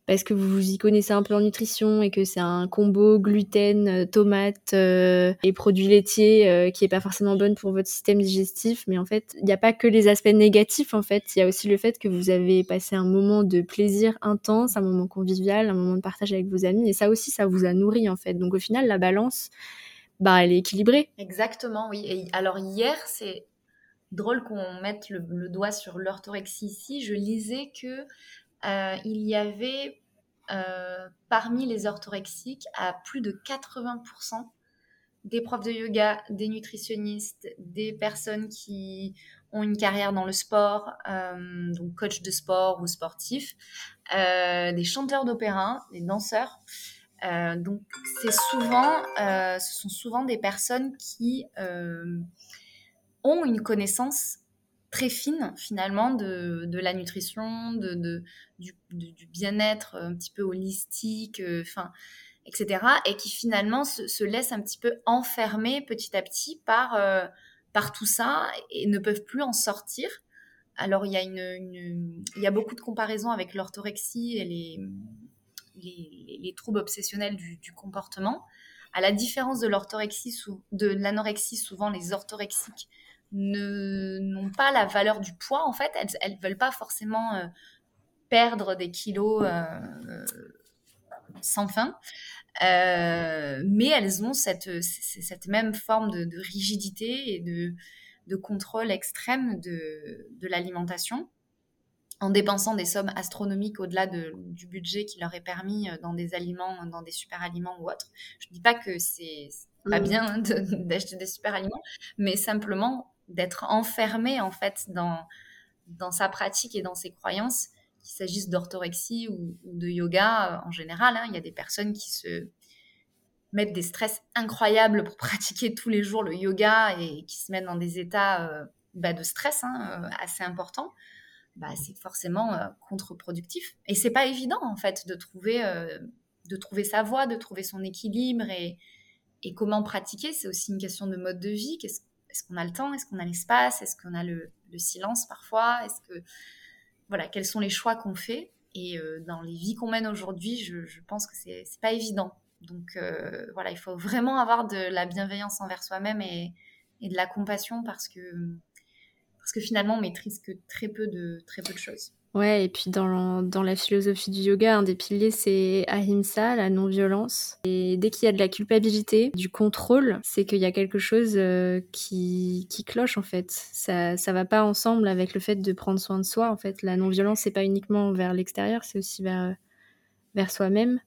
[0.08, 3.88] parce que vous y connaissez un peu en nutrition et que c'est un combo gluten,
[3.88, 8.22] euh, tomate euh, et produits laitiers euh, qui est pas forcément bonne pour votre système
[8.22, 8.84] digestif.
[8.86, 10.94] Mais en fait, il n'y a pas que les aspects négatifs.
[10.94, 13.60] En fait, il y a aussi le fait que vous avez passé un moment de
[13.60, 16.88] plaisir intense, un moment convivial, un moment de partage avec vos amis.
[16.88, 18.32] Et ça aussi, ça vous a nourri en fait.
[18.32, 19.50] Donc au final, la balance,
[20.20, 21.10] bah, elle est équilibrée.
[21.18, 22.06] Exactement, oui.
[22.06, 23.44] Et alors hier, c'est
[24.10, 27.02] drôle qu'on mette le, le doigt sur l'orthorexie ici.
[27.02, 28.06] Je lisais que
[28.64, 30.00] euh, il y avait
[30.50, 34.48] euh, parmi les orthorexiques à plus de 80%
[35.24, 39.14] des profs de yoga, des nutritionnistes, des personnes qui
[39.52, 43.54] ont une carrière dans le sport, euh, donc coach de sport ou sportif,
[44.10, 46.60] des chanteurs d'opéra, des danseurs.
[47.22, 47.82] donc
[48.22, 51.44] c'est souvent, ce sont souvent des personnes qui
[53.22, 54.38] ont une connaissance
[54.90, 58.22] très fine finalement de, de la nutrition, de, de
[58.58, 61.92] du, bien-être un petit peu holistique, euh, enfin,
[62.46, 62.84] etc.
[63.06, 67.26] Et qui finalement se, se, laissent un petit peu enfermer petit à petit par, euh,
[67.72, 70.08] par tout ça et ne peuvent plus en sortir.
[70.76, 74.78] Alors il y a, une, y a beaucoup de comparaisons avec l'orthorexie et les,
[75.76, 78.46] les, les, troubles obsessionnels du, du comportement.
[78.94, 80.34] À la différence de l'orthorexie,
[80.72, 82.88] de l'anorexie, souvent les orthorexiques
[83.32, 85.90] n'ont pas la valeur du poids en fait.
[86.20, 87.46] Elles ne veulent pas forcément euh,
[88.28, 90.24] perdre des kilos euh,
[91.40, 91.96] sans fin.
[92.62, 97.74] Euh, mais elles ont cette, cette même forme de, rigidité et de,
[98.26, 101.28] de, contrôle extrême de, de l'alimentation
[102.20, 106.34] en dépensant des sommes astronomiques au-delà de, du budget qui leur est permis dans des
[106.34, 108.10] aliments, dans des super aliments ou autres.
[108.40, 109.50] Je ne dis pas que c'est
[109.88, 110.02] pas mmh.
[110.02, 110.38] bien
[110.84, 111.82] d'acheter des super aliments,
[112.16, 115.26] mais simplement d'être enfermé en fait dans,
[115.86, 117.68] dans sa pratique et dans ses croyances,
[118.02, 121.16] qu'il s'agisse d'orthorexie ou, de yoga euh, en général.
[121.16, 121.24] Hein.
[121.28, 122.48] il y a des personnes qui se
[123.52, 127.64] mettent des stress incroyables pour pratiquer tous les jours le yoga et qui se mettent
[127.64, 128.64] dans des états euh,
[128.94, 130.92] bah, de stress hein, euh, assez importants.
[131.56, 132.56] Bah, c'est forcément
[132.88, 133.76] contre-productif.
[133.86, 135.60] Et c'est pas évident en fait de trouver,
[136.48, 138.78] de trouver sa voie, de trouver son équilibre et,
[139.56, 140.32] comment pratiquer.
[140.32, 141.76] C'est aussi une question de mode de vie.
[142.30, 145.84] Est-ce qu'on a le temps Est-ce qu'on a l'espace Est-ce qu'on a le, silence parfois
[145.84, 146.22] Est-ce que
[147.08, 150.56] voilà, quels sont les choix qu'on fait Et euh, dans les vies qu'on mène aujourd'hui,
[150.58, 152.34] je, pense que c'est n'est pas évident.
[152.60, 156.52] Donc euh, voilà, il faut vraiment avoir de la bienveillance envers soi-même et,
[157.00, 158.20] de la compassion parce que
[159.38, 162.12] parce que finalement on maîtrise que très peu de très peu de choses.
[162.34, 166.68] Ouais, et puis dans, dans, la philosophie du yoga, un des piliers, c'est ahimsa, la
[166.68, 167.58] non-violence.
[167.64, 170.98] Et dès qu'il y a de la culpabilité, du contrôle, c'est qu'il y a quelque
[170.98, 173.50] chose euh, qui, qui cloche, en fait.
[173.50, 176.82] Ça, ça va pas ensemble avec le fait de prendre soin de soi, en fait.
[176.82, 179.56] La non-violence, c'est pas uniquement vers l'extérieur, c'est aussi vers,
[180.34, 181.00] vers soi-même.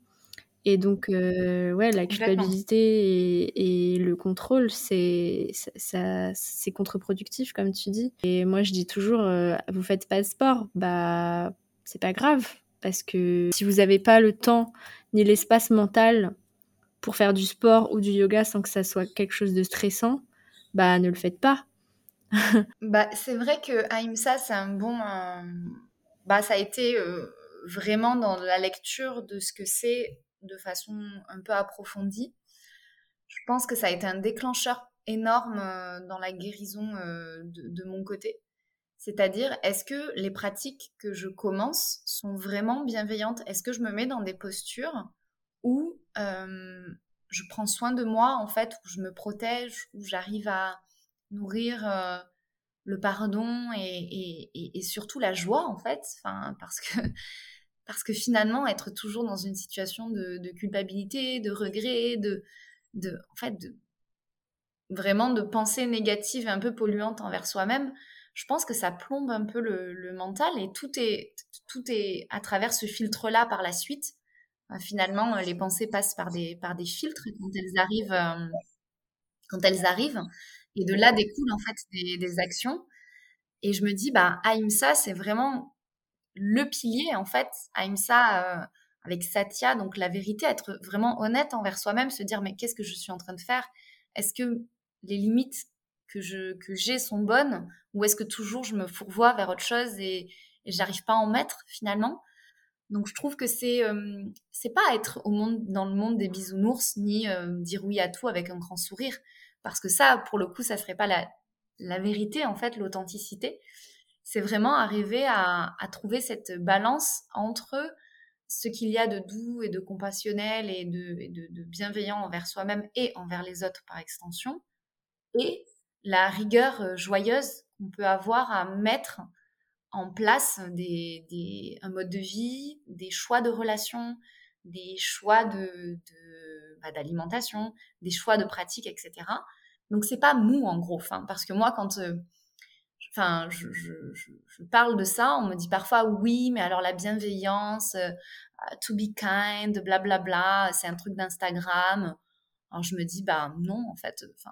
[0.64, 7.90] Et donc, euh, ouais, la culpabilité et, le contrôle, c'est ça, c'est contre-productif, comme tu
[7.90, 8.14] dis.
[8.24, 12.48] Et moi, je dis toujours, euh, vous faites pas de sport, bah, c'est pas grave,
[12.80, 14.72] parce que si vous n'avez pas le temps
[15.14, 16.36] ni l'espace mental
[17.02, 20.22] pour faire du sport ou du yoga sans que ça soit quelque chose de stressant,
[20.74, 21.66] bah, ne le faites pas.
[22.82, 24.98] bah, c'est vrai que Aïmsa, c'est un bon.
[26.26, 27.26] Bah, ça a été euh,
[27.66, 32.34] vraiment dans la lecture de ce que c'est de façon un peu approfondie.
[33.28, 37.84] Je pense que ça a été un déclencheur énorme euh, dans la guérison euh, de,
[37.86, 38.40] mon côté.
[38.98, 43.42] C'est-à-dire, est-ce que les pratiques que je commence sont vraiment bienveillantes?
[43.48, 45.10] Est-ce que je me mets dans des postures
[45.64, 46.88] où euh,
[47.30, 50.82] je prends soin de moi, en fait, où je me protège, où j'arrive à
[51.32, 51.82] nourrir
[52.84, 56.02] le pardon et, surtout la joie, en fait?
[56.24, 57.00] Parce que
[57.92, 62.42] parce que finalement, être toujours dans une situation de, culpabilité, de regret, de,
[62.94, 63.54] de, en fait,
[64.90, 67.92] vraiment de pensée négative et un peu polluante envers soi-même,
[68.34, 71.34] je pense que ça plombe un peu le, mental et tout est,
[71.68, 74.14] tout est à travers ce filtre-là par la suite.
[74.80, 78.52] finalement, les pensées passent par des, par des filtres quand elles arrivent.
[79.50, 80.22] quand elles arrivent.
[80.78, 82.86] Et de là découlent en fait des, des actions.
[83.64, 85.76] Et je me dis, bah, Aïmsa, c'est vraiment
[86.36, 87.48] le pilier, en fait.
[87.74, 88.70] Aïmsa,
[89.04, 92.84] avec Satya, donc la vérité, être vraiment honnête envers soi-même, se dire, mais qu'est-ce que
[92.84, 93.68] je suis en train de faire?
[94.16, 94.62] Est-ce que
[95.04, 95.66] les limites
[96.08, 97.68] que que j'ai sont bonnes?
[97.94, 100.30] Ou est-ce que toujours je me fourvoie vers autre chose et,
[100.66, 102.22] et j'arrive pas à en mettre finalement?
[102.90, 106.28] Donc je trouve que c'est euh, c'est pas être au monde dans le monde des
[106.28, 109.18] bisounours ni euh, dire oui à tout avec un grand sourire.
[109.64, 111.28] Parce que ça pour le coup ça serait pas la
[111.80, 113.60] la vérité en fait l'authenticité
[114.24, 117.94] c'est vraiment arriver à, trouver cette balance entre
[118.48, 123.12] ce qu'il y a de doux et de compassionnel et de, bienveillant envers soi-même et
[123.16, 124.62] envers les autres par extension
[125.40, 125.66] et
[126.04, 129.22] la rigueur euh, joyeuse qu'on peut avoir à mettre
[129.92, 134.18] en place des, un mode de vie, des choix de relations,
[134.64, 136.00] des choix de,
[136.82, 139.12] bah, d'alimentation, des choix de pratique, etc.
[139.90, 142.16] Donc c'est pas mou en gros, fin, parce que moi quand euh,
[143.10, 148.10] enfin, je, parle de ça, on me dit parfois oui, mais alors la bienveillance, euh,
[148.82, 152.16] to be kind, blablabla, bla, bla, c'est un truc d'Instagram.
[152.72, 154.52] Alors je me dis bah non en fait, enfin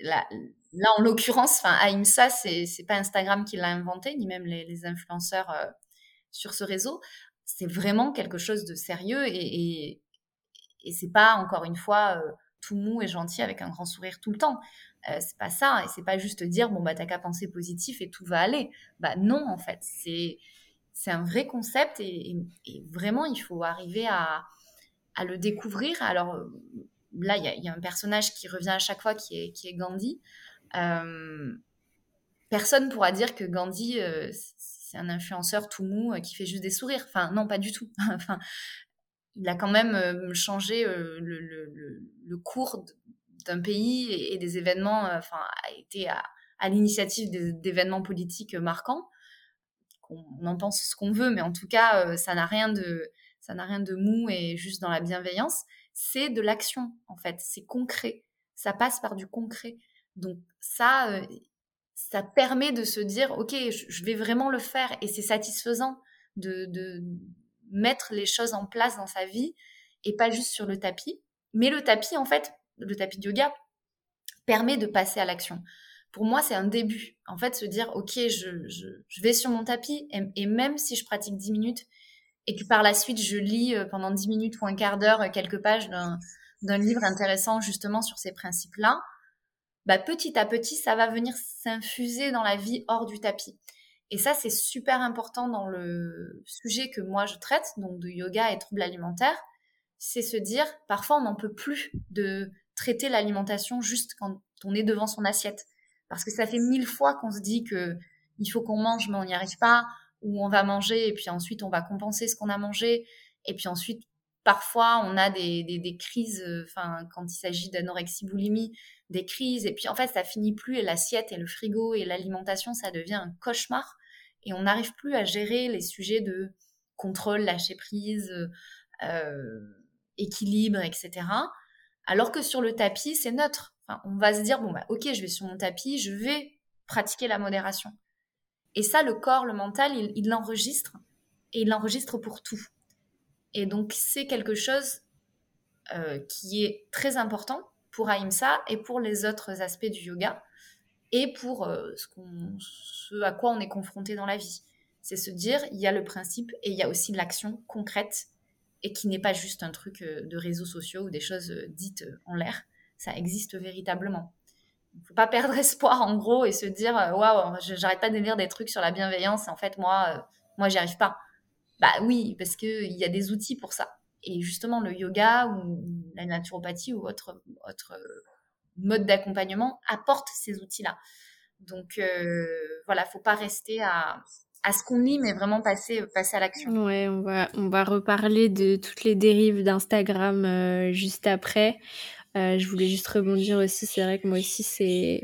[0.00, 0.26] là,
[0.98, 5.50] en l'occurrence, enfin, Aïmsa, c'est, c'est pas Instagram qui l'a inventé, ni même les, influenceurs
[5.50, 5.66] euh,
[6.30, 7.00] sur ce réseau.
[7.44, 10.02] C'est vraiment quelque chose de sérieux et, et,
[10.84, 14.20] et c'est pas, encore une fois, euh, tout mou et gentil avec un grand sourire
[14.20, 14.60] tout le temps.
[15.08, 15.82] Euh, c'est pas ça.
[15.84, 18.70] Et c'est pas juste dire, bon, bah, t'as qu'à penser positif et tout va aller.
[19.00, 19.78] Bah, non, en fait.
[19.80, 20.38] C'est,
[21.08, 22.36] un vrai concept et,
[22.90, 24.44] vraiment, il faut arriver à,
[25.14, 25.96] à le découvrir.
[26.02, 26.36] Alors,
[27.18, 29.74] là, il y, a un personnage qui revient à chaque fois qui est, qui est
[29.74, 30.20] Gandhi.
[30.74, 31.54] Euh,
[32.48, 36.70] personne pourra dire que Gandhi, euh, c'est un influenceur tout mou qui fait juste des
[36.70, 37.04] sourires.
[37.08, 37.90] Enfin, non, pas du tout.
[38.14, 38.38] enfin,
[39.36, 42.84] il a quand même changé le, cours
[43.46, 46.22] d'un pays et, des événements, enfin, a été à,
[46.68, 49.08] l'initiative d'événements politiques marquants.
[50.08, 53.54] On, en pense ce qu'on veut, mais en tout cas, ça n'a rien de ça
[53.54, 55.62] n'a rien de mou et juste dans la bienveillance
[55.98, 57.36] c'est de l'action, en fait.
[57.40, 58.22] C'est concret.
[58.54, 59.78] Ça passe par du concret.
[60.14, 61.26] Donc ça, euh,
[61.94, 64.94] ça permet de se dire, OK, je, vais vraiment le faire.
[65.00, 65.98] Et c'est satisfaisant
[66.36, 67.02] de,
[67.70, 69.54] mettre les choses en place dans sa vie
[70.04, 71.20] et pas juste sur le tapis.
[71.54, 73.52] Mais le tapis, en fait, le tapis de yoga
[74.44, 75.62] permet de passer à l'action.
[76.12, 77.18] Pour moi, c'est un début.
[77.26, 81.04] En fait, se dire, OK, je, je, vais sur mon tapis et, même si je
[81.04, 81.86] pratique 10 minutes
[82.46, 85.20] et que par la suite je lis euh, pendant dix minutes ou un quart d'heure
[85.20, 85.90] euh, quelques pages
[86.62, 89.00] d'un livre intéressant justement sur ces principes-là,
[89.84, 93.58] bah, petit à petit, ça va venir s'infuser dans la vie hors du tapis.
[94.10, 98.52] Et ça, c'est super important dans le sujet que moi je traite, donc de yoga
[98.52, 99.38] et troubles alimentaires.
[99.98, 104.84] C'est se dire, parfois on n'en peut plus de traiter l'alimentation juste quand on est
[104.84, 105.64] devant son assiette.
[106.08, 107.96] Parce que ça fait mille fois qu'on se dit que
[108.38, 109.86] il faut qu'on mange, mais on n'y arrive pas
[110.22, 113.06] où on va manger et puis ensuite on va compenser ce qu'on a mangé.
[113.46, 114.02] Et puis ensuite,
[114.46, 118.78] parfois, on a des, crises, euh, enfin, quand il s'agit d'anorexie boulimie,
[119.10, 119.66] des crises.
[119.66, 122.92] Et puis en fait, ça finit plus et l'assiette et le frigo et l'alimentation, ça
[122.92, 123.96] devient un cauchemar.
[124.44, 126.52] Et on n'arrive plus à gérer les sujets de
[126.94, 128.32] contrôle, lâcher prise,
[129.02, 129.60] euh,
[130.16, 131.26] équilibre, etc.
[132.06, 133.74] Alors que sur le tapis, c'est neutre.
[134.04, 136.56] on va se dire, bon, bah, ok, je vais sur mon tapis, je vais
[136.86, 137.90] pratiquer la modération.
[138.76, 140.96] Et ça, le corps, le mental, il l'enregistre
[141.52, 142.60] et il l'enregistre pour tout.
[143.56, 145.00] Et donc, c'est quelque chose
[145.94, 150.42] euh, qui est très important pour Ahimsa et pour les autres aspects du yoga
[151.10, 154.62] et pour euh, ce, à quoi on est confronté dans la vie.
[155.00, 158.26] C'est se dire, il y a le principe et il y a aussi l'action concrète
[158.82, 162.04] et qui n'est pas juste un truc euh, de réseaux sociaux ou des choses dites
[162.26, 162.64] en l'air.
[162.98, 164.34] Ça existe véritablement
[165.04, 168.48] faut pas perdre espoir en gros et se dire waouh, j'arrête pas de lire des
[168.48, 169.48] trucs sur la bienveillance.
[169.48, 170.18] En fait, moi, euh,
[170.58, 171.16] moi, j'y arrive pas.
[171.80, 173.88] Bah oui, parce que il y a des outils pour ça.
[174.22, 178.22] Et justement, le yoga ou la naturopathie ou autre autre euh,
[178.76, 180.96] mode d'accompagnement apporte ces outils-là.
[181.60, 182.00] Donc
[182.86, 184.22] voilà, faut pas rester à
[184.62, 186.84] à ce qu'on lit, mais vraiment passer, passer à l'action.
[186.84, 191.78] Ouais, on va, on va reparler de toutes les dérives d'Instagram juste après.
[192.36, 195.22] Euh, je voulais juste rebondir aussi, c'est vrai que moi aussi, c'est,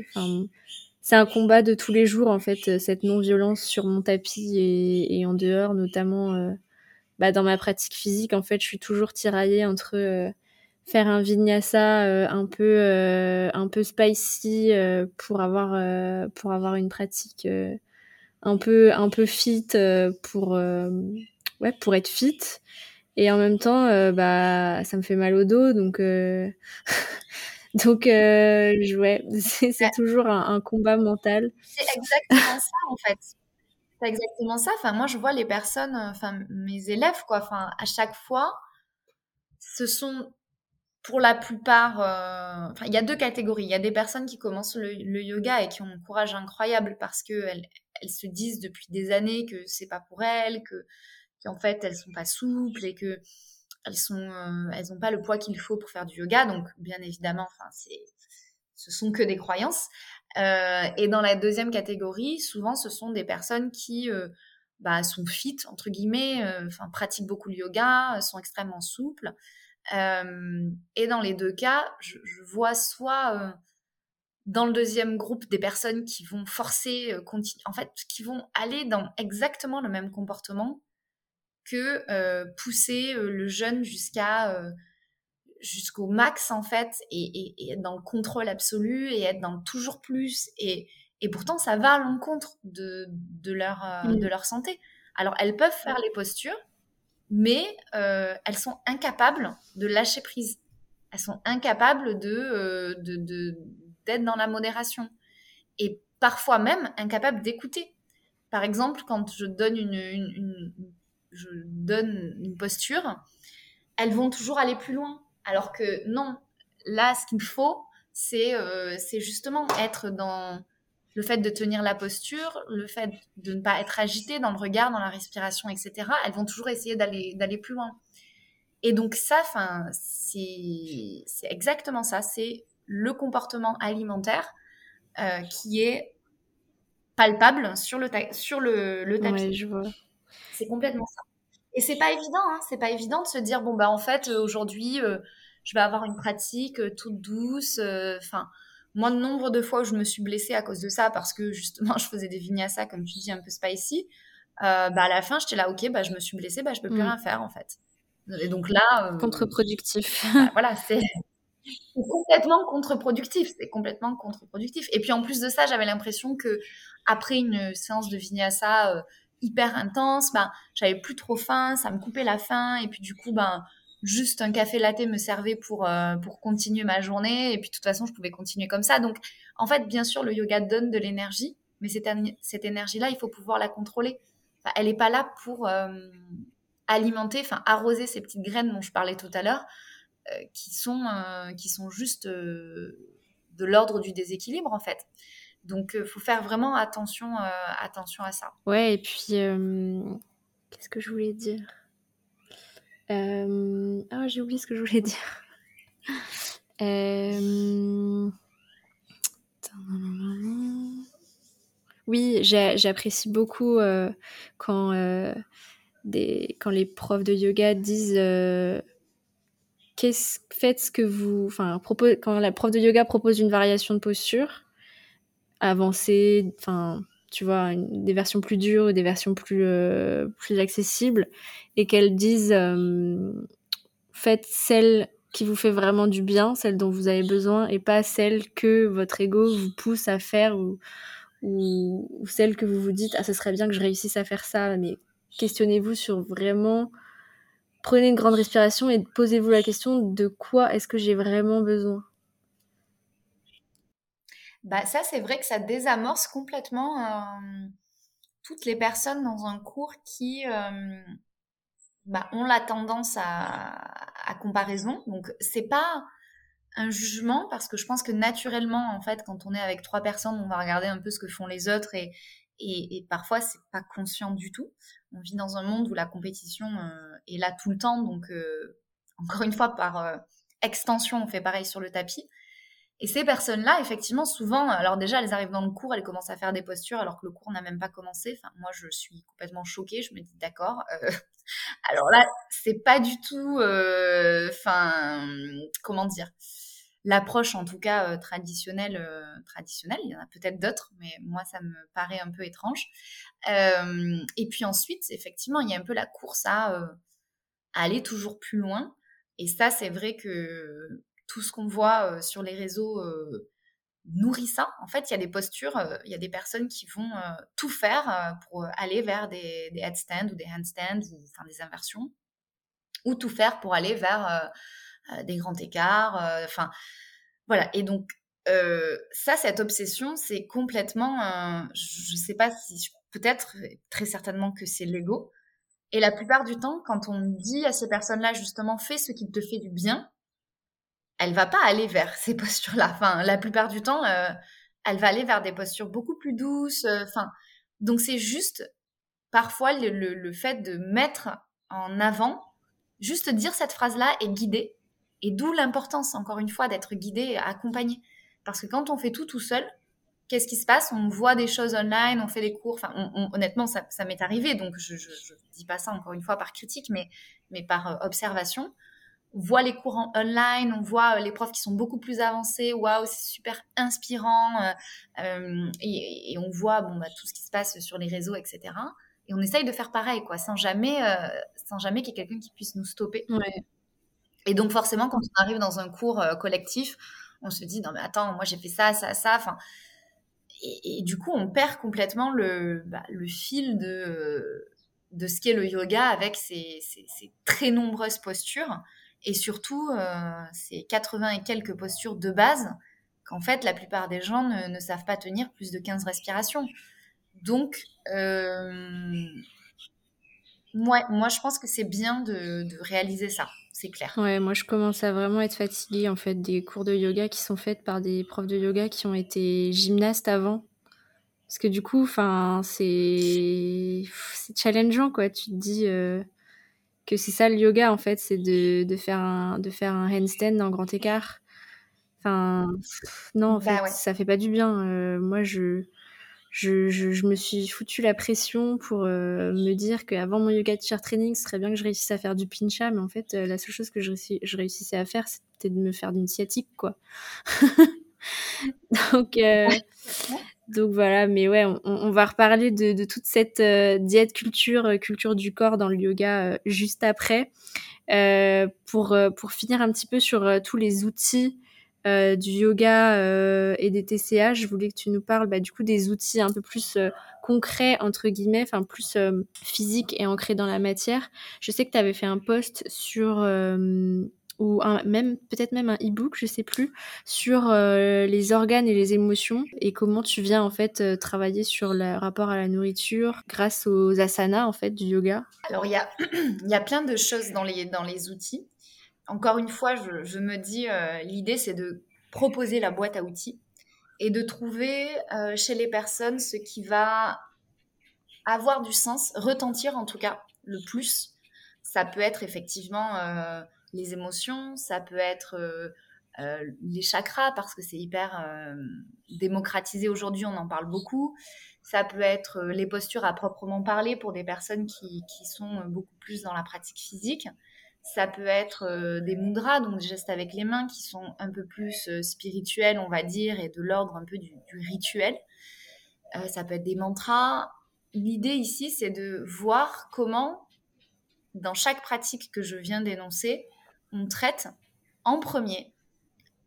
[1.03, 4.57] c'est un combat de tous les jours, en fait, euh, cette non-violence sur mon tapis
[4.57, 6.51] et, et en dehors, notamment euh,
[7.19, 8.33] bah, dans ma pratique physique.
[8.33, 10.31] En fait, je suis toujours tiraillée entre euh,
[10.85, 12.79] faire un vinyasa un peu,
[13.53, 14.71] un peu spicy
[15.17, 17.47] pour avoir, pour avoir une pratique
[18.41, 19.67] un peu, un peu fit
[20.23, 20.51] pour,
[21.61, 22.37] ouais, pour être fit
[23.15, 26.01] Et en même temps, bah, ça me fait mal au dos, donc
[27.73, 31.51] donc ouais, c'est toujours un, combat mental.
[31.63, 33.19] C'est exactement ça en fait.
[34.01, 34.71] C'est exactement ça.
[34.75, 37.41] Enfin, moi, je vois les personnes, enfin mes élèves, quoi.
[37.41, 38.53] Enfin, à chaque fois,
[39.59, 40.33] ce sont
[41.03, 41.99] pour la plupart,
[42.71, 43.63] enfin, il y a deux catégories.
[43.63, 46.97] Il y a des personnes qui commencent le, yoga et qui ont un courage incroyable
[46.99, 47.65] parce que elles,
[48.01, 50.85] elles se disent depuis des années que c'est pas pour elles, que
[51.43, 53.19] qu'en fait elles sont pas souples et que
[53.85, 57.47] elles sont euh, pas le poids qu'il faut pour faire du yoga donc bien évidemment
[57.51, 57.99] enfin c'est
[58.75, 59.87] ce sont que des croyances.
[60.35, 64.27] Euh, et dans la deuxième catégorie souvent ce sont des personnes qui euh,
[64.79, 69.33] bah, sont fit entre guillemets enfin pratiquent beaucoup le yoga sont extrêmement souples.
[69.91, 73.55] Et dans les deux cas je, je vois soit
[74.45, 77.15] dans le deuxième groupe des personnes qui vont forcer,
[77.65, 80.81] en fait, qui vont aller dans exactement le même comportement
[81.65, 84.71] que euh, pousser euh, le jeune jusqu'à euh,
[85.61, 89.63] jusqu'au max en fait et, et, être dans le contrôle absolu et être dans le
[89.63, 90.89] toujours plus et,
[91.21, 94.19] et pourtant ça va à l'encontre de, de, leur, mmh.
[94.19, 94.81] de leur santé.
[95.15, 96.57] Alors elles peuvent faire les postures,
[97.29, 100.59] mais elles sont incapables de lâcher prise.
[101.11, 103.57] Elles sont incapables de, de,
[104.05, 105.09] d'être dans la modération
[105.79, 107.95] et parfois même incapables d'écouter.
[108.49, 110.73] Par exemple, quand je donne une, une
[111.33, 113.19] je donne une posture,
[113.97, 115.21] elles vont toujours aller plus loin.
[115.45, 116.37] Alors que non,
[116.85, 120.63] là, ce qu'il faut, c'est euh, justement être dans
[121.15, 124.57] le fait de tenir la posture, le fait de ne pas être agité dans le
[124.57, 126.09] regard, dans la respiration, etc.
[126.25, 127.91] Elles vont toujours essayer d'aller plus loin.
[128.81, 129.41] Et donc ça,
[129.91, 132.21] c'est exactement ça.
[132.21, 134.53] C'est le comportement alimentaire
[135.19, 136.13] euh, qui est
[137.15, 139.53] palpable sur le, sur le tapis.
[139.53, 139.83] je vois.
[140.53, 141.21] C'est complètement ça.
[141.75, 144.27] Et c'est pas évident, hein, c'est pas évident de se dire bon bah en fait
[144.27, 145.17] euh, aujourd'hui euh,
[145.63, 147.79] je vais avoir une pratique euh, toute douce.
[148.19, 148.47] Enfin,
[148.93, 151.33] moi le nombre de fois où je me suis blessée à cause de ça parce
[151.33, 154.07] que justement je faisais des vinyasa comme tu dis un peu spicy.
[154.61, 156.89] bah à la fin j'étais là ok bah je me suis blessée bah je peux
[156.89, 157.07] plus mm.
[157.07, 157.79] rien faire en fait.
[158.39, 160.25] Et donc là contre-productif.
[160.33, 161.01] Bah, voilà c'est
[161.95, 164.89] complètement contre-productif, c'est complètement contre-productif.
[164.91, 166.59] Et puis en plus de ça, j'avais l'impression que
[167.05, 169.05] après une séance de vinyasa
[169.43, 173.13] hyper intense, ben, j'avais plus trop faim, ça me coupait la faim, et puis du
[173.13, 173.63] coup, ben,
[174.01, 177.75] juste un café latte me servait pour, euh, pour continuer ma journée, et puis de
[177.75, 178.99] toute façon, je pouvais continuer comme ça.
[178.99, 179.17] Donc,
[179.57, 182.07] en fait, bien sûr, le yoga donne de l'énergie, mais cette,
[182.41, 184.19] cette énergie-là, il faut pouvoir la contrôler.
[184.75, 185.87] elle n'est pas là pour euh,
[186.87, 189.65] alimenter, enfin, arroser ces petites graines dont je parlais tout à l'heure,
[190.31, 191.05] euh, qui, sont,
[191.57, 192.97] qui sont juste de
[193.59, 195.05] l'ordre du déséquilibre, en fait.
[195.65, 197.35] Donc, il faut faire vraiment attention,
[197.79, 198.51] attention à ça.
[198.65, 199.27] Ouais, et puis,
[200.69, 201.61] qu'est-ce que je voulais dire?
[203.09, 205.15] Ah, j'ai oublié ce que je voulais dire.
[212.07, 213.79] Oui, j'apprécie beaucoup
[214.57, 215.33] quand,
[216.03, 218.19] des, quand les profs de yoga disent
[219.95, 221.79] qu'est-ce faites ce que vous enfin
[222.21, 224.62] quand la prof de yoga propose une variation de posture
[225.69, 231.27] avancer, enfin, tu vois, des versions plus dures, des versions plus, euh, plus accessibles,
[231.77, 233.31] et qu'elles disent euh,
[234.11, 238.03] faites celle qui vous fait vraiment du bien, celle dont vous avez besoin, et pas
[238.03, 240.77] celle que votre ego vous pousse à faire ou,
[241.41, 244.23] ou, ou celle que vous vous dites ah ce serait bien que je réussisse à
[244.23, 244.97] faire ça, mais
[245.37, 246.91] questionnez-vous sur vraiment
[247.81, 252.03] prenez une grande respiration et posez-vous la question de quoi est-ce que j'ai vraiment besoin
[254.63, 257.67] bah, ça, c'est vrai que ça désamorce complètement euh,
[258.43, 261.03] toutes les personnes dans un cours qui euh,
[262.05, 263.73] bah, ont la tendance à,
[264.25, 265.03] à comparaison.
[265.07, 266.05] Donc, c'est pas
[266.75, 270.01] un jugement parce que je pense que naturellement, en fait, quand on est avec trois
[270.01, 272.15] personnes, on va regarder un peu ce que font les autres et,
[272.59, 274.71] et, et parfois, c'est pas conscient du tout.
[275.13, 278.01] On vit dans un monde où la compétition euh, est là tout le temps.
[278.01, 278.25] Donc,
[279.17, 280.21] encore une fois, par
[280.61, 282.29] extension, on fait pareil sur le tapis.
[282.99, 286.37] Et ces personnes-là, effectivement, souvent, alors déjà, elles arrivent dans le cours, elles commencent à
[286.37, 288.37] faire des postures alors que le cours n'a même pas commencé.
[288.37, 290.01] Enfin, moi, je suis complètement choquée.
[290.03, 290.83] Je me dis, d'accord.
[290.93, 291.09] Euh,
[291.89, 295.27] alors là, c'est pas du tout, euh, enfin,
[295.81, 296.29] comment dire,
[297.03, 298.97] l'approche, en tout cas euh, traditionnelle.
[299.47, 299.99] traditionnelle.
[300.05, 302.87] Il y en a peut-être d'autres, mais moi, ça me paraît un peu étrange.
[303.47, 306.67] et puis ensuite, effectivement, il y a un peu la course à,
[307.73, 308.95] à aller toujours plus loin.
[309.39, 313.01] Et ça, c'est vrai que tout ce qu'on voit sur les réseaux
[314.05, 314.71] nourrit ça.
[314.81, 317.09] En fait, il y a des postures, il y a des personnes qui vont
[317.55, 322.11] tout faire pour aller vers des, headstands ou des handstands ou enfin des inversions.
[323.05, 324.51] ou tout faire pour aller vers
[325.23, 326.43] des grands écarts.
[326.45, 326.69] Enfin,
[327.47, 327.67] voilà.
[327.73, 328.11] Et donc,
[328.45, 333.57] ça, cette obsession, c'est complètement, je ne sais pas si, peut-être,
[333.89, 335.31] très certainement que c'est l'ego.
[335.91, 339.31] Et la plupart du temps, quand on dit à ces personnes-là, justement, fais ce qui
[339.31, 340.09] te fait du bien,
[341.23, 342.91] elle va pas aller vers ces postures-là.
[342.93, 344.29] Enfin, la plupart du temps, euh,
[344.85, 346.85] elle va aller vers des postures beaucoup plus douces.
[346.85, 347.29] Euh, enfin,
[347.79, 348.69] donc c'est juste
[349.31, 351.29] parfois le, fait de mettre
[351.69, 352.43] en avant,
[352.99, 354.75] juste dire cette phrase-là est guidée.
[355.21, 358.01] Et d'où l'importance, encore une fois, d'être guidé et accompagné.
[358.43, 359.65] Parce que quand on fait tout tout seul,
[360.27, 360.91] qu'est-ce qui se passe?
[360.91, 362.75] On voit des choses online, on fait des cours.
[362.75, 366.51] Enfin, honnêtement, ça, m'est arrivé, donc je ne dis pas ça encore une fois par
[366.51, 367.09] critique, mais,
[367.51, 368.73] mais par euh, observation
[369.33, 372.19] on voit les cours en online, on voit euh, les profs qui sont beaucoup plus
[372.19, 374.73] avancés, waouh, c'est super inspirant, euh,
[375.19, 378.61] euh, et, on voit bon, bah, tout ce qui se passe sur les réseaux, etc.
[379.27, 380.97] Et on essaye de faire pareil, quoi, sans jamais,
[381.65, 383.25] sans jamais qu'il y ait quelqu'un qui puisse nous stopper.
[384.45, 386.97] Et donc forcément, quand on arrive dans un cours collectif,
[387.41, 389.57] on se dit non mais attends, moi j'ai fait ça, ça, ça, enfin.
[390.61, 394.65] Et, du coup, on perd complètement le, bah, le fil de,
[395.11, 398.81] de ce qu'est le yoga avec ses, ses très nombreuses postures
[399.25, 402.69] et surtout, euh, c'est 80 et quelques postures de base
[403.25, 406.67] qu'en fait, la plupart des gens ne, savent pas tenir plus de 15 respirations.
[407.41, 409.25] Donc, euh,
[410.73, 414.13] moi, moi, je pense que c'est bien de, réaliser ça, c'est clair.
[414.17, 417.39] Ouais, moi, je commence à vraiment être fatiguée, en fait, des cours de yoga qui
[417.39, 420.65] sont faits par des profs de yoga qui ont été gymnastes avant.
[421.47, 422.07] Parce que du coup,
[422.63, 424.03] c'est
[424.55, 425.29] challengeant, quoi.
[425.29, 425.87] Tu te dis...
[425.87, 426.23] Euh,
[427.05, 430.11] que c'est ça le yoga en fait, c'est de, de, faire un, de faire un
[430.11, 431.39] handstand en grand écart.
[432.19, 432.69] Enfin,
[433.35, 434.79] non, en bah fait, ça fait pas du bien.
[434.85, 435.83] Euh, moi, je,
[436.51, 441.01] je, je, me suis foutu la pression pour euh, me dire qu'avant mon yoga teacher
[441.03, 443.45] training, ce serait bien que je réussisse à faire du pincha, mais en fait, euh,
[443.45, 446.69] la seule chose que je, je réussissais à faire, c'était de me faire d'une sciatique,
[446.77, 446.97] quoi.
[449.11, 449.37] Donc,
[450.73, 455.35] donc voilà, mais ouais, on, va reparler de, toute cette euh, diète culture, euh, culture
[455.35, 457.51] du corps dans le yoga euh, juste après.
[458.85, 461.57] pour, pour finir un petit peu sur tous les outils
[462.05, 466.09] du yoga et des TCA, je voulais que tu nous parles bah, du coup des
[466.09, 466.97] outils un peu plus
[467.41, 469.17] concrets, entre guillemets, enfin plus
[469.53, 471.29] physiques et ancrés dans la matière.
[471.61, 473.37] Je sais que tu avais fait un post sur
[474.59, 476.93] ou même peut-être même un e-book, je sais plus,
[477.25, 481.63] sur euh, les organes et les émotions et comment tu viens en fait euh, travailler
[481.63, 485.45] sur le rapport à la nourriture grâce aux asanas en fait du yoga.
[485.69, 486.09] Alors il y a
[486.65, 488.67] y a plein de choses dans les dans les outils.
[489.27, 493.23] Encore une fois, je, je me dis euh, l'idée c'est de proposer la boîte à
[493.23, 493.59] outils
[494.19, 495.07] et de trouver
[495.55, 497.39] chez les personnes ce qui va
[498.45, 501.35] avoir du sens, retentir en tout cas le plus.
[501.81, 503.15] Ça peut être effectivement
[503.93, 505.89] les émotions, ça peut être euh,
[506.39, 508.75] euh, les chakras parce que c'est hyper euh,
[509.29, 511.37] démocratisé aujourd'hui, on en parle beaucoup.
[511.83, 516.41] Ça peut être les postures à proprement parler pour des personnes qui, sont beaucoup plus
[516.41, 517.47] dans la pratique physique.
[518.01, 521.65] Ça peut être des mudras, donc des gestes avec les mains qui sont un peu
[521.65, 525.37] plus spirituels, on va dire, et de l'ordre un peu du, du rituel.
[526.47, 527.69] ça peut être des mantras.
[528.13, 530.67] L'idée ici, c'est de voir comment,
[531.53, 533.67] dans chaque pratique que je viens d'énoncer,
[534.13, 534.69] on traite
[535.25, 535.93] en premier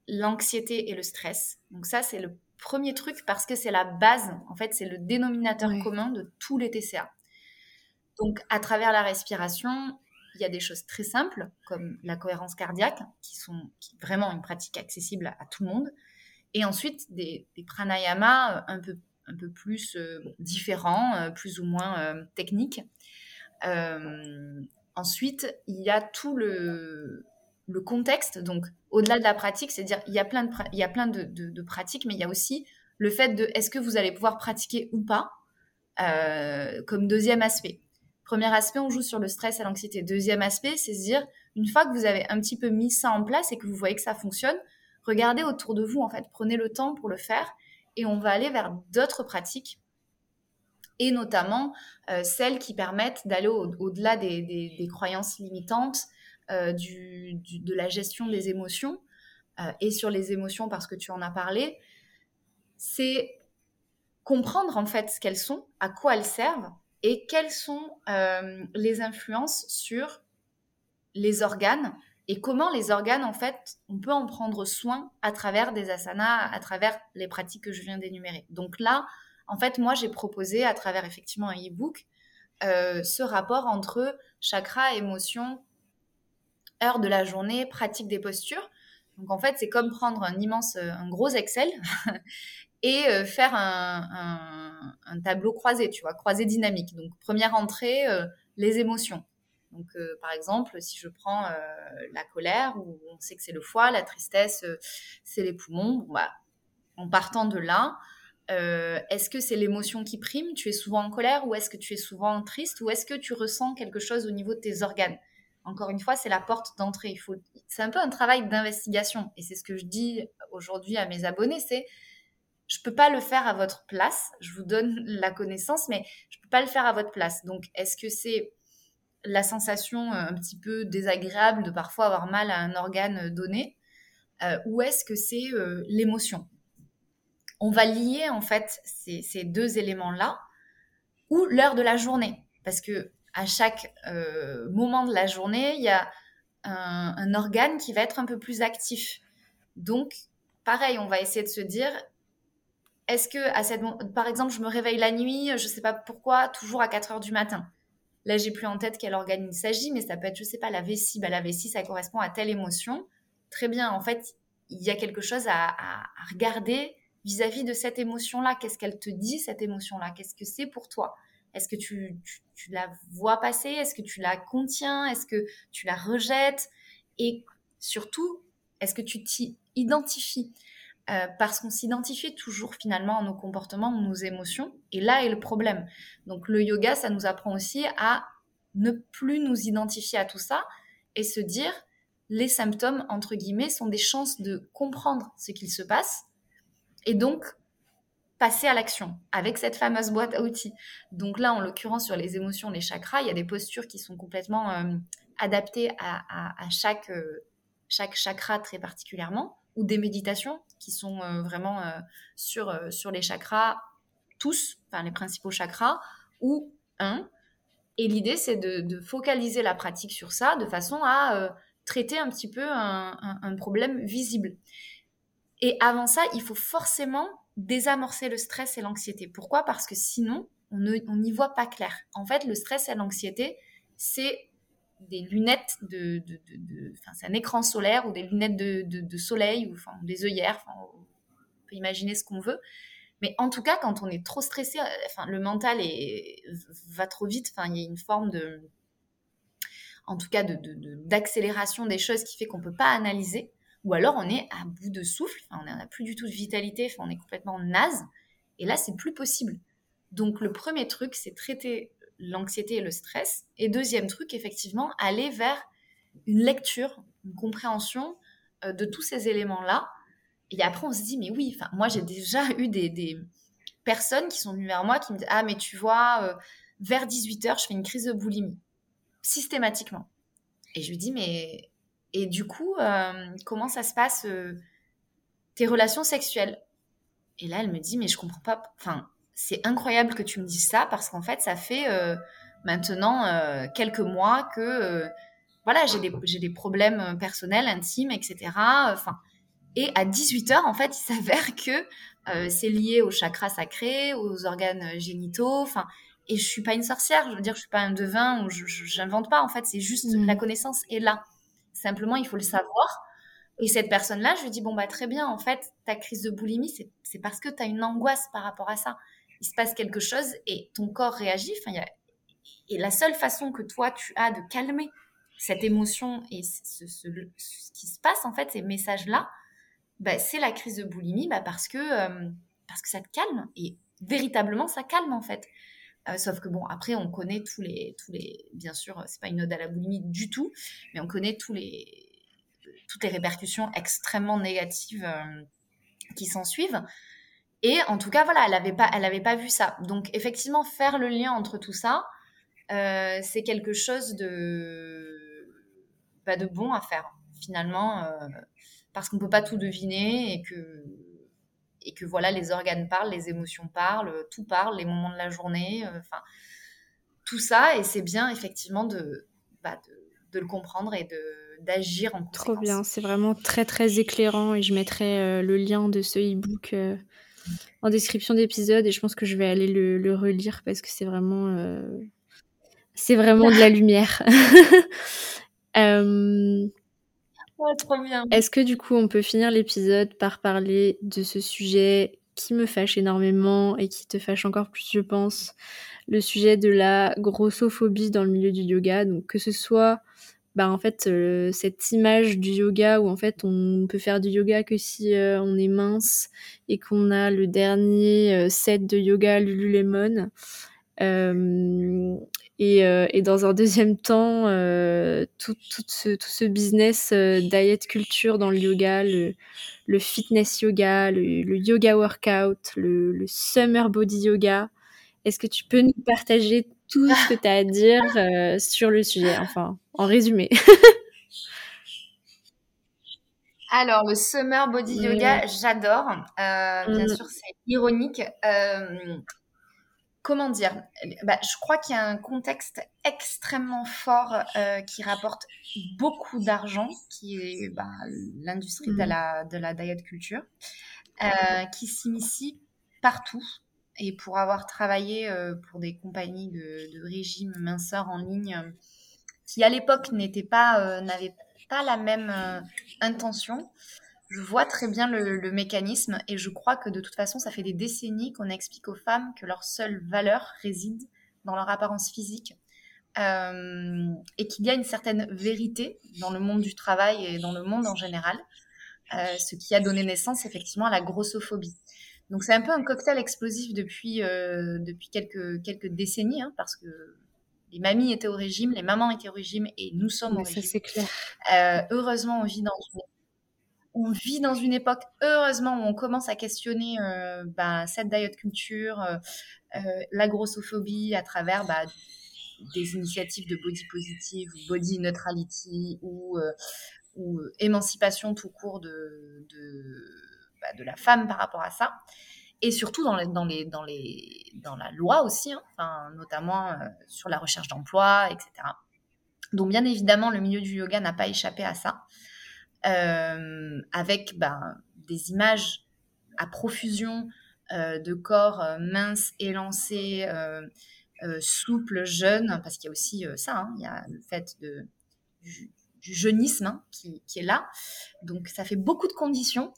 [0.09, 1.59] l'anxiété et le stress.
[1.71, 4.99] Donc ça, c'est le premier truc parce que c'est la base, en fait, c'est le
[4.99, 7.11] dénominateur commun de tous les TCA.
[8.19, 9.99] Donc à travers la respiration,
[10.35, 13.71] il y a des choses très simples comme la cohérence cardiaque, qui sont
[14.01, 15.91] vraiment une pratique accessible à, tout le monde.
[16.55, 21.65] Et ensuite, des, pranayamas euh, un peu, un peu plus euh, différents, euh, plus ou
[21.65, 22.83] moins techniques.
[24.95, 27.27] ensuite, il y a tout le,
[27.69, 30.83] le contexte, donc au-delà de la pratique, c'est-à-dire il y a plein, de, il y
[30.83, 32.67] a plein de, pratiques, mais il y a aussi
[32.99, 35.31] le fait de est-ce que vous allez pouvoir pratiquer ou pas
[36.01, 37.81] euh, comme deuxième aspect.
[38.25, 40.03] Premier aspect, on joue sur le stress et l'anxiété.
[40.03, 43.11] Deuxième aspect, c'est se dire, une fois que vous avez un petit peu mis ça
[43.11, 44.57] en place et que vous voyez que ça fonctionne,
[45.05, 47.53] regardez autour de vous, en fait, prenez le temps pour le faire
[47.97, 49.81] et on va aller vers d'autres pratiques
[50.99, 51.75] et notamment
[52.11, 55.99] euh, celles qui permettent d'aller au-delà des, croyances limitantes,
[56.51, 59.01] euh, de la gestion des émotions,
[59.59, 61.77] euh, et sur les émotions parce que tu en as parlé,
[62.77, 63.41] c'est
[64.23, 66.71] comprendre en fait ce qu'elles sont, à quoi elles servent,
[67.03, 70.23] et quelles sont euh, les influences sur
[71.15, 71.95] les organes,
[72.29, 76.49] et comment les organes, en fait, on peut en prendre soin à travers des asanas,
[76.53, 78.47] à travers les pratiques que je viens d'énumérer.
[78.51, 79.05] Donc là,
[79.49, 82.07] en fait, moi, j'ai proposé à travers effectivement un e-book
[82.63, 85.61] ce rapport entre chakra, émotion,
[86.83, 88.71] heure de la journée, pratique des postures.
[89.19, 91.69] Donc en fait, c'est comme prendre un immense, un gros Excel
[92.83, 96.95] et faire un, tableau croisé, tu vois, croisé dynamique.
[96.95, 98.05] Donc première entrée,
[98.57, 99.25] les émotions.
[99.73, 99.87] Donc,
[100.21, 101.49] par exemple, si je prends
[102.13, 104.65] la colère, où on sait que c'est le foie, la tristesse,
[105.25, 106.31] c'est les poumons, bah,
[106.97, 107.99] en partant de là,
[108.51, 110.55] euh, est-ce que c'est l'émotion qui prime?
[110.55, 113.15] Tu es souvent en colère ou est-ce que tu es souvent triste ou est-ce que
[113.15, 115.19] tu ressens quelque chose au niveau de tes organes?
[115.67, 117.11] Encore une fois, c'est la porte d'entrée.
[117.11, 117.35] Il faut...
[117.67, 121.25] C'est un peu un travail d'investigation et c'est ce que je dis aujourd'hui à mes
[121.25, 121.85] abonnés, c'est
[122.69, 124.31] je peux pas le faire à votre place.
[124.41, 127.45] Je vous donne la connaissance, mais je peux pas le faire à votre place.
[127.45, 128.53] Donc, est-ce que c'est
[129.25, 133.77] la sensation euh, un petit peu désagréable de parfois avoir mal à un organe donné,
[134.43, 135.45] euh, ou est-ce que c'est
[135.89, 136.49] l'émotion?
[137.59, 140.39] On va lier en fait ces, deux éléments-là
[141.31, 142.45] ou l'heure de la journée.
[142.65, 146.11] Parce que à chaque euh, moment de la journée, il y a
[146.65, 149.21] un, organe qui va être un peu plus actif.
[149.77, 150.13] Donc,
[150.65, 151.93] pareil, on va essayer de se dire,
[153.09, 153.83] est-ce que, à cette,
[154.15, 157.13] par exemple, je me réveille la nuit, je ne sais pas pourquoi, toujours à 4
[157.13, 157.71] heures du matin.
[158.25, 160.59] Là, j'ai plus en tête quel organe il s'agit, mais ça peut être, je sais
[160.59, 161.21] pas, la vessie.
[161.21, 163.07] Bah, la vessie, ça correspond à telle émotion.
[163.51, 163.91] Très bien.
[163.91, 164.35] En fait,
[164.71, 165.77] il y a quelque chose à
[166.33, 168.57] regarder vis-à-vis de cette émotion-là.
[168.61, 170.11] Qu'est-ce qu'elle te dit, cette émotion-là?
[170.17, 171.15] Qu'est-ce que c'est pour toi?
[171.57, 172.21] Est-ce que tu,
[172.69, 173.71] la vois passer?
[173.71, 175.07] Est-ce que tu la contiens?
[175.07, 176.69] Est-ce que tu la rejettes?
[177.19, 177.45] Et
[177.81, 178.43] surtout,
[178.81, 180.53] est-ce que tu t'y identifies?
[181.09, 185.39] Euh, parce qu'on s'identifie toujours finalement à nos comportements, nos émotions, et là est le
[185.39, 185.89] problème.
[186.27, 188.27] Donc le yoga, ça nous apprend aussi à
[188.75, 190.65] ne plus nous identifier à tout ça
[191.15, 191.73] et se dire
[192.29, 196.25] les symptômes, entre guillemets, sont des chances de comprendre ce qu'il se passe.
[197.07, 197.45] Et donc
[198.39, 200.73] passer à l'action avec cette fameuse boîte à outils.
[201.13, 203.99] Donc là, en l'occurrence, sur les émotions, les chakras, il y a des postures qui
[203.99, 204.95] sont complètement euh,
[205.39, 207.45] adaptées à, chaque, euh,
[207.89, 211.83] chaque chakra très particulièrement, ou des méditations qui sont euh, vraiment
[212.35, 213.77] sur, sur les chakras,
[214.39, 216.01] tous, enfin les principaux chakras,
[216.41, 217.29] ou un.
[217.99, 221.57] Et l'idée, c'est de, focaliser la pratique sur ça de façon à
[221.87, 224.57] traiter un petit peu un problème visible.
[225.63, 229.29] Et avant ça, il faut forcément désamorcer le stress et l'anxiété.
[229.29, 229.65] Pourquoi?
[229.65, 231.95] Parce que sinon, on n'y voit pas clair.
[232.15, 233.57] En fait, le stress et l'anxiété,
[233.97, 234.51] c'est
[235.01, 236.23] des lunettes de,
[236.95, 240.65] enfin, c'est un écran solaire ou des lunettes de, soleil ou des œillères.
[240.69, 240.99] On
[241.69, 242.61] peut imaginer ce qu'on veut.
[243.23, 246.43] Mais en tout cas, quand on est trop stressé, enfin, le mental est,
[246.89, 247.53] va trop vite.
[247.67, 248.69] Il y a une forme de,
[250.07, 253.51] en tout cas, d'accélération des choses qui fait qu'on peut pas analyser
[253.87, 256.93] ou alors on est à bout de souffle, on n'a plus du tout de vitalité,
[256.99, 258.05] on est complètement naze,
[258.59, 259.59] et là c'est plus possible.
[260.11, 265.31] Donc le premier truc, c'est traiter l'anxiété et le stress, et deuxième truc, effectivement, aller
[265.31, 265.63] vers
[266.27, 268.17] une lecture, une compréhension
[268.65, 269.89] euh, de tous ces éléments-là.
[270.51, 273.19] Et après on se dit, mais oui, moi j'ai déjà eu des,
[273.85, 276.35] personnes qui sont venues vers moi qui me disent, ah mais tu vois, euh,
[276.81, 278.59] vers 18h, je fais une crise de boulimie,
[279.23, 280.09] systématiquement.
[280.75, 281.71] Et je lui dis, mais
[282.19, 283.13] et du coup, euh,
[283.45, 284.55] comment ça se passe euh,
[285.55, 286.59] tes relations sexuelles?
[287.39, 288.63] Et là, elle me dit, mais je comprends pas.
[288.81, 292.17] Enfin, c'est incroyable que tu me dises ça parce qu'en fait, ça fait euh,
[292.65, 293.27] maintenant
[293.75, 295.07] quelques mois que
[295.65, 298.51] voilà, j'ai des, des, problèmes personnels, intimes, etc.
[298.57, 299.19] Enfin,
[299.75, 304.47] et à 18 h en fait, il s'avère que c'est lié au chakra sacré, aux
[304.47, 305.61] organes génitaux.
[305.61, 305.87] Enfin,
[306.29, 307.29] et je suis pas une sorcière.
[307.31, 309.43] Je veux dire, je suis pas un devin ou je n'invente pas.
[309.43, 310.25] En fait, c'est juste mmh.
[310.25, 311.23] la connaissance est là.
[311.77, 313.07] Simplement, il faut le savoir.
[313.59, 316.31] Et cette personne-là, je lui dis, bon, bah, très bien, en fait, ta crise de
[316.31, 316.73] boulimie,
[317.03, 318.99] c'est parce que tu as une angoisse par rapport à ça.
[319.41, 321.53] Il se passe quelque chose et ton corps réagit.
[321.65, 321.79] Enfin,
[322.69, 324.91] Et la seule façon que toi, tu as de calmer
[325.39, 326.85] cette émotion et ce,
[327.75, 329.31] qui se passe, en fait, ces messages-là,
[330.01, 332.31] bah, c'est la crise de boulimie bah, parce, que, euh,
[332.69, 333.49] parce que ça te calme.
[333.57, 335.47] Et véritablement, ça calme, en fait.
[336.09, 339.29] Euh, sauf que bon, après, on connaît tous les, tous les, bien sûr, c'est pas
[339.29, 340.53] une ode à la boulimie du tout,
[340.95, 342.09] mais on connaît tous les,
[342.89, 345.43] toutes les répercussions extrêmement négatives euh,
[346.15, 346.83] qui s'en suivent.
[347.63, 349.77] Et en tout cas, voilà, elle n'avait pas, elle pas vu ça.
[349.85, 352.07] Donc effectivement, faire le lien entre tout ça,
[352.71, 355.53] euh, c'est quelque chose de,
[356.25, 358.11] pas de bon à faire finalement,
[358.93, 361.06] parce qu'on peut pas tout deviner et que
[361.87, 365.31] et que voilà, les organes parlent, les émotions parlent, tout parle, les moments de la
[365.31, 366.21] journée, euh, enfin,
[367.25, 367.77] tout ça.
[367.77, 369.27] Et c'est bien, effectivement, de,
[369.63, 369.81] bah,
[370.33, 371.17] de, le comprendre et de
[371.63, 372.45] d'agir en conséquence.
[372.45, 376.19] Trop bien, c'est vraiment très très éclairant et je mettrai euh, le lien de ce
[376.19, 376.95] e-book euh,
[377.81, 381.07] en description d'épisode et je pense que je vais aller le, relire parce que c'est
[381.07, 381.81] vraiment
[382.93, 384.23] c'est vraiment de la lumière.
[388.31, 392.67] Est-ce que du coup, on peut finir l'épisode par parler de ce sujet qui me
[392.67, 395.55] fâche énormément et qui te fâche encore plus, je pense,
[396.07, 399.05] le sujet de la grossophobie dans le milieu du yoga.
[399.05, 400.01] Donc que ce soit
[400.55, 404.31] bah, en fait euh, cette image du yoga où en fait on peut faire du
[404.31, 406.31] yoga que si euh, on est mince
[406.69, 410.31] et qu'on a le dernier euh, set de yoga Lululemon.
[412.59, 414.45] Et, et, dans un deuxième temps,
[415.39, 419.35] tout, tout, ce, tout ce business diet culture dans le yoga, le,
[419.87, 424.71] le fitness yoga, le, le yoga workout, le, le, summer body yoga.
[425.27, 428.91] Est-ce que tu peux nous partager tout ce que tu as à dire euh, sur
[428.91, 430.49] le sujet, enfin, en résumé
[433.71, 436.07] Alors, le summer body yoga, j'adore.
[436.39, 437.17] Euh, bien mm.
[437.17, 438.23] sûr, c'est ironique.
[438.45, 439.19] Euh,
[440.27, 440.83] comment dire
[441.23, 444.43] bah, Je crois qu'il y a un contexte extrêmement fort
[444.89, 445.47] qui rapporte
[445.99, 447.87] beaucoup d'argent, qui est bah,
[448.43, 449.09] l'industrie de, mm.
[449.09, 450.43] la, de la diet culture,
[451.73, 452.59] qui s'initie
[453.03, 453.45] partout.
[453.99, 458.71] Et pour avoir travaillé euh, pour des compagnies de, de régime minceur en ligne, euh,
[459.47, 461.35] qui à l'époque n'étaient pas, euh, n'avaient
[461.69, 462.33] pas la même
[463.01, 463.71] intention,
[464.29, 467.63] je vois très bien le, mécanisme et je crois que de toute façon, ça fait
[467.63, 471.03] des décennies qu'on explique aux femmes que leur seule valeur réside
[471.45, 472.57] dans leur apparence physique
[473.19, 477.63] et qu'il y a une certaine vérité dans le monde du travail et dans le
[477.63, 478.37] monde en général,
[479.11, 481.75] ce qui a donné naissance effectivement à la grossophobie.
[482.31, 486.77] Donc c'est un peu un cocktail explosif depuis, euh, depuis quelques, quelques décennies, hein, parce
[486.77, 486.87] que
[487.73, 490.63] les mamies étaient au régime, les mamans étaient au régime et nous sommes au régime.
[490.63, 491.07] c'est clair.
[491.53, 493.01] Euh, heureusement, on vit dans une
[493.97, 498.37] on vit dans une époque, heureusement, où on commence à questionner euh, bah, cette diet
[498.37, 499.05] culture,
[500.13, 501.83] la grossophobie à travers bah,
[502.75, 506.39] des initiatives de body positive body neutrality ou,
[507.59, 508.89] émancipation tout court bah,
[510.79, 511.93] de la femme par rapport à ça.
[512.63, 516.75] Et surtout dans, la loi aussi, hein, notamment euh,
[517.07, 518.51] sur la recherche d'emploi, etc.
[519.53, 522.26] Donc bien évidemment, le milieu du yoga n'a pas échappé à ça, euh,
[522.87, 524.77] avec ben,
[525.09, 525.85] des images
[526.39, 527.29] à profusion
[527.73, 530.29] euh, de corps minces, élancés,
[531.41, 535.71] souples, jeunes, parce qu'il y a aussi ça, hein, il y a le fait du,
[536.01, 537.67] jeunisme hein, qui, est là.
[538.23, 539.73] Donc ça fait beaucoup de conditions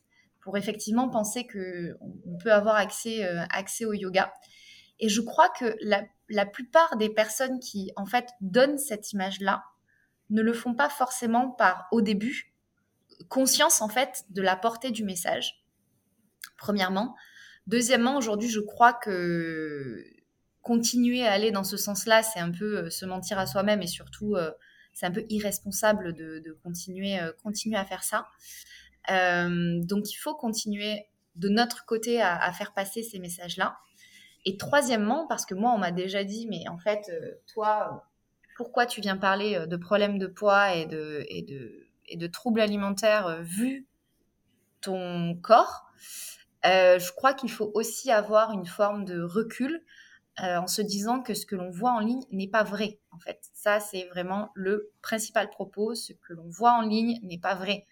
[0.48, 4.32] pour effectivement penser qu'on peut avoir accès, euh, accès au yoga.
[4.98, 9.62] Et je crois que la, la, plupart des personnes qui, en fait, donnent cette image-là
[10.30, 12.54] ne le font pas forcément par, au début,
[13.28, 15.64] conscience, en fait, de la portée du message,
[16.56, 17.16] premièrement.
[17.66, 20.04] Deuxièmement, aujourd'hui, je crois que
[20.62, 23.86] continuer à aller dans ce sens-là, c'est un peu euh, se mentir à soi-même et
[23.86, 24.50] surtout, euh,
[24.98, 27.16] c'est un peu irresponsable de, de continuer,
[27.76, 28.26] à faire ça.
[29.10, 31.06] Euh, donc il faut continuer
[31.36, 33.78] de notre côté à, faire passer ces messages-là.
[34.44, 38.08] Et troisièmement, parce que moi, on m'a déjà dit, mais en fait, euh, toi,
[38.56, 43.42] pourquoi tu viens parler euh, de problèmes de poids et de, et de troubles alimentaires
[43.42, 43.86] vu
[44.80, 45.86] ton corps
[46.64, 49.82] Je crois qu'il faut aussi avoir une forme de recul
[50.38, 53.40] en se disant que ce que l'on voit en ligne n'est pas vrai, en fait.
[53.54, 55.96] Ça, c'est vraiment le principal propos.
[55.96, 57.84] Ce que l'on voit en ligne n'est pas vrai.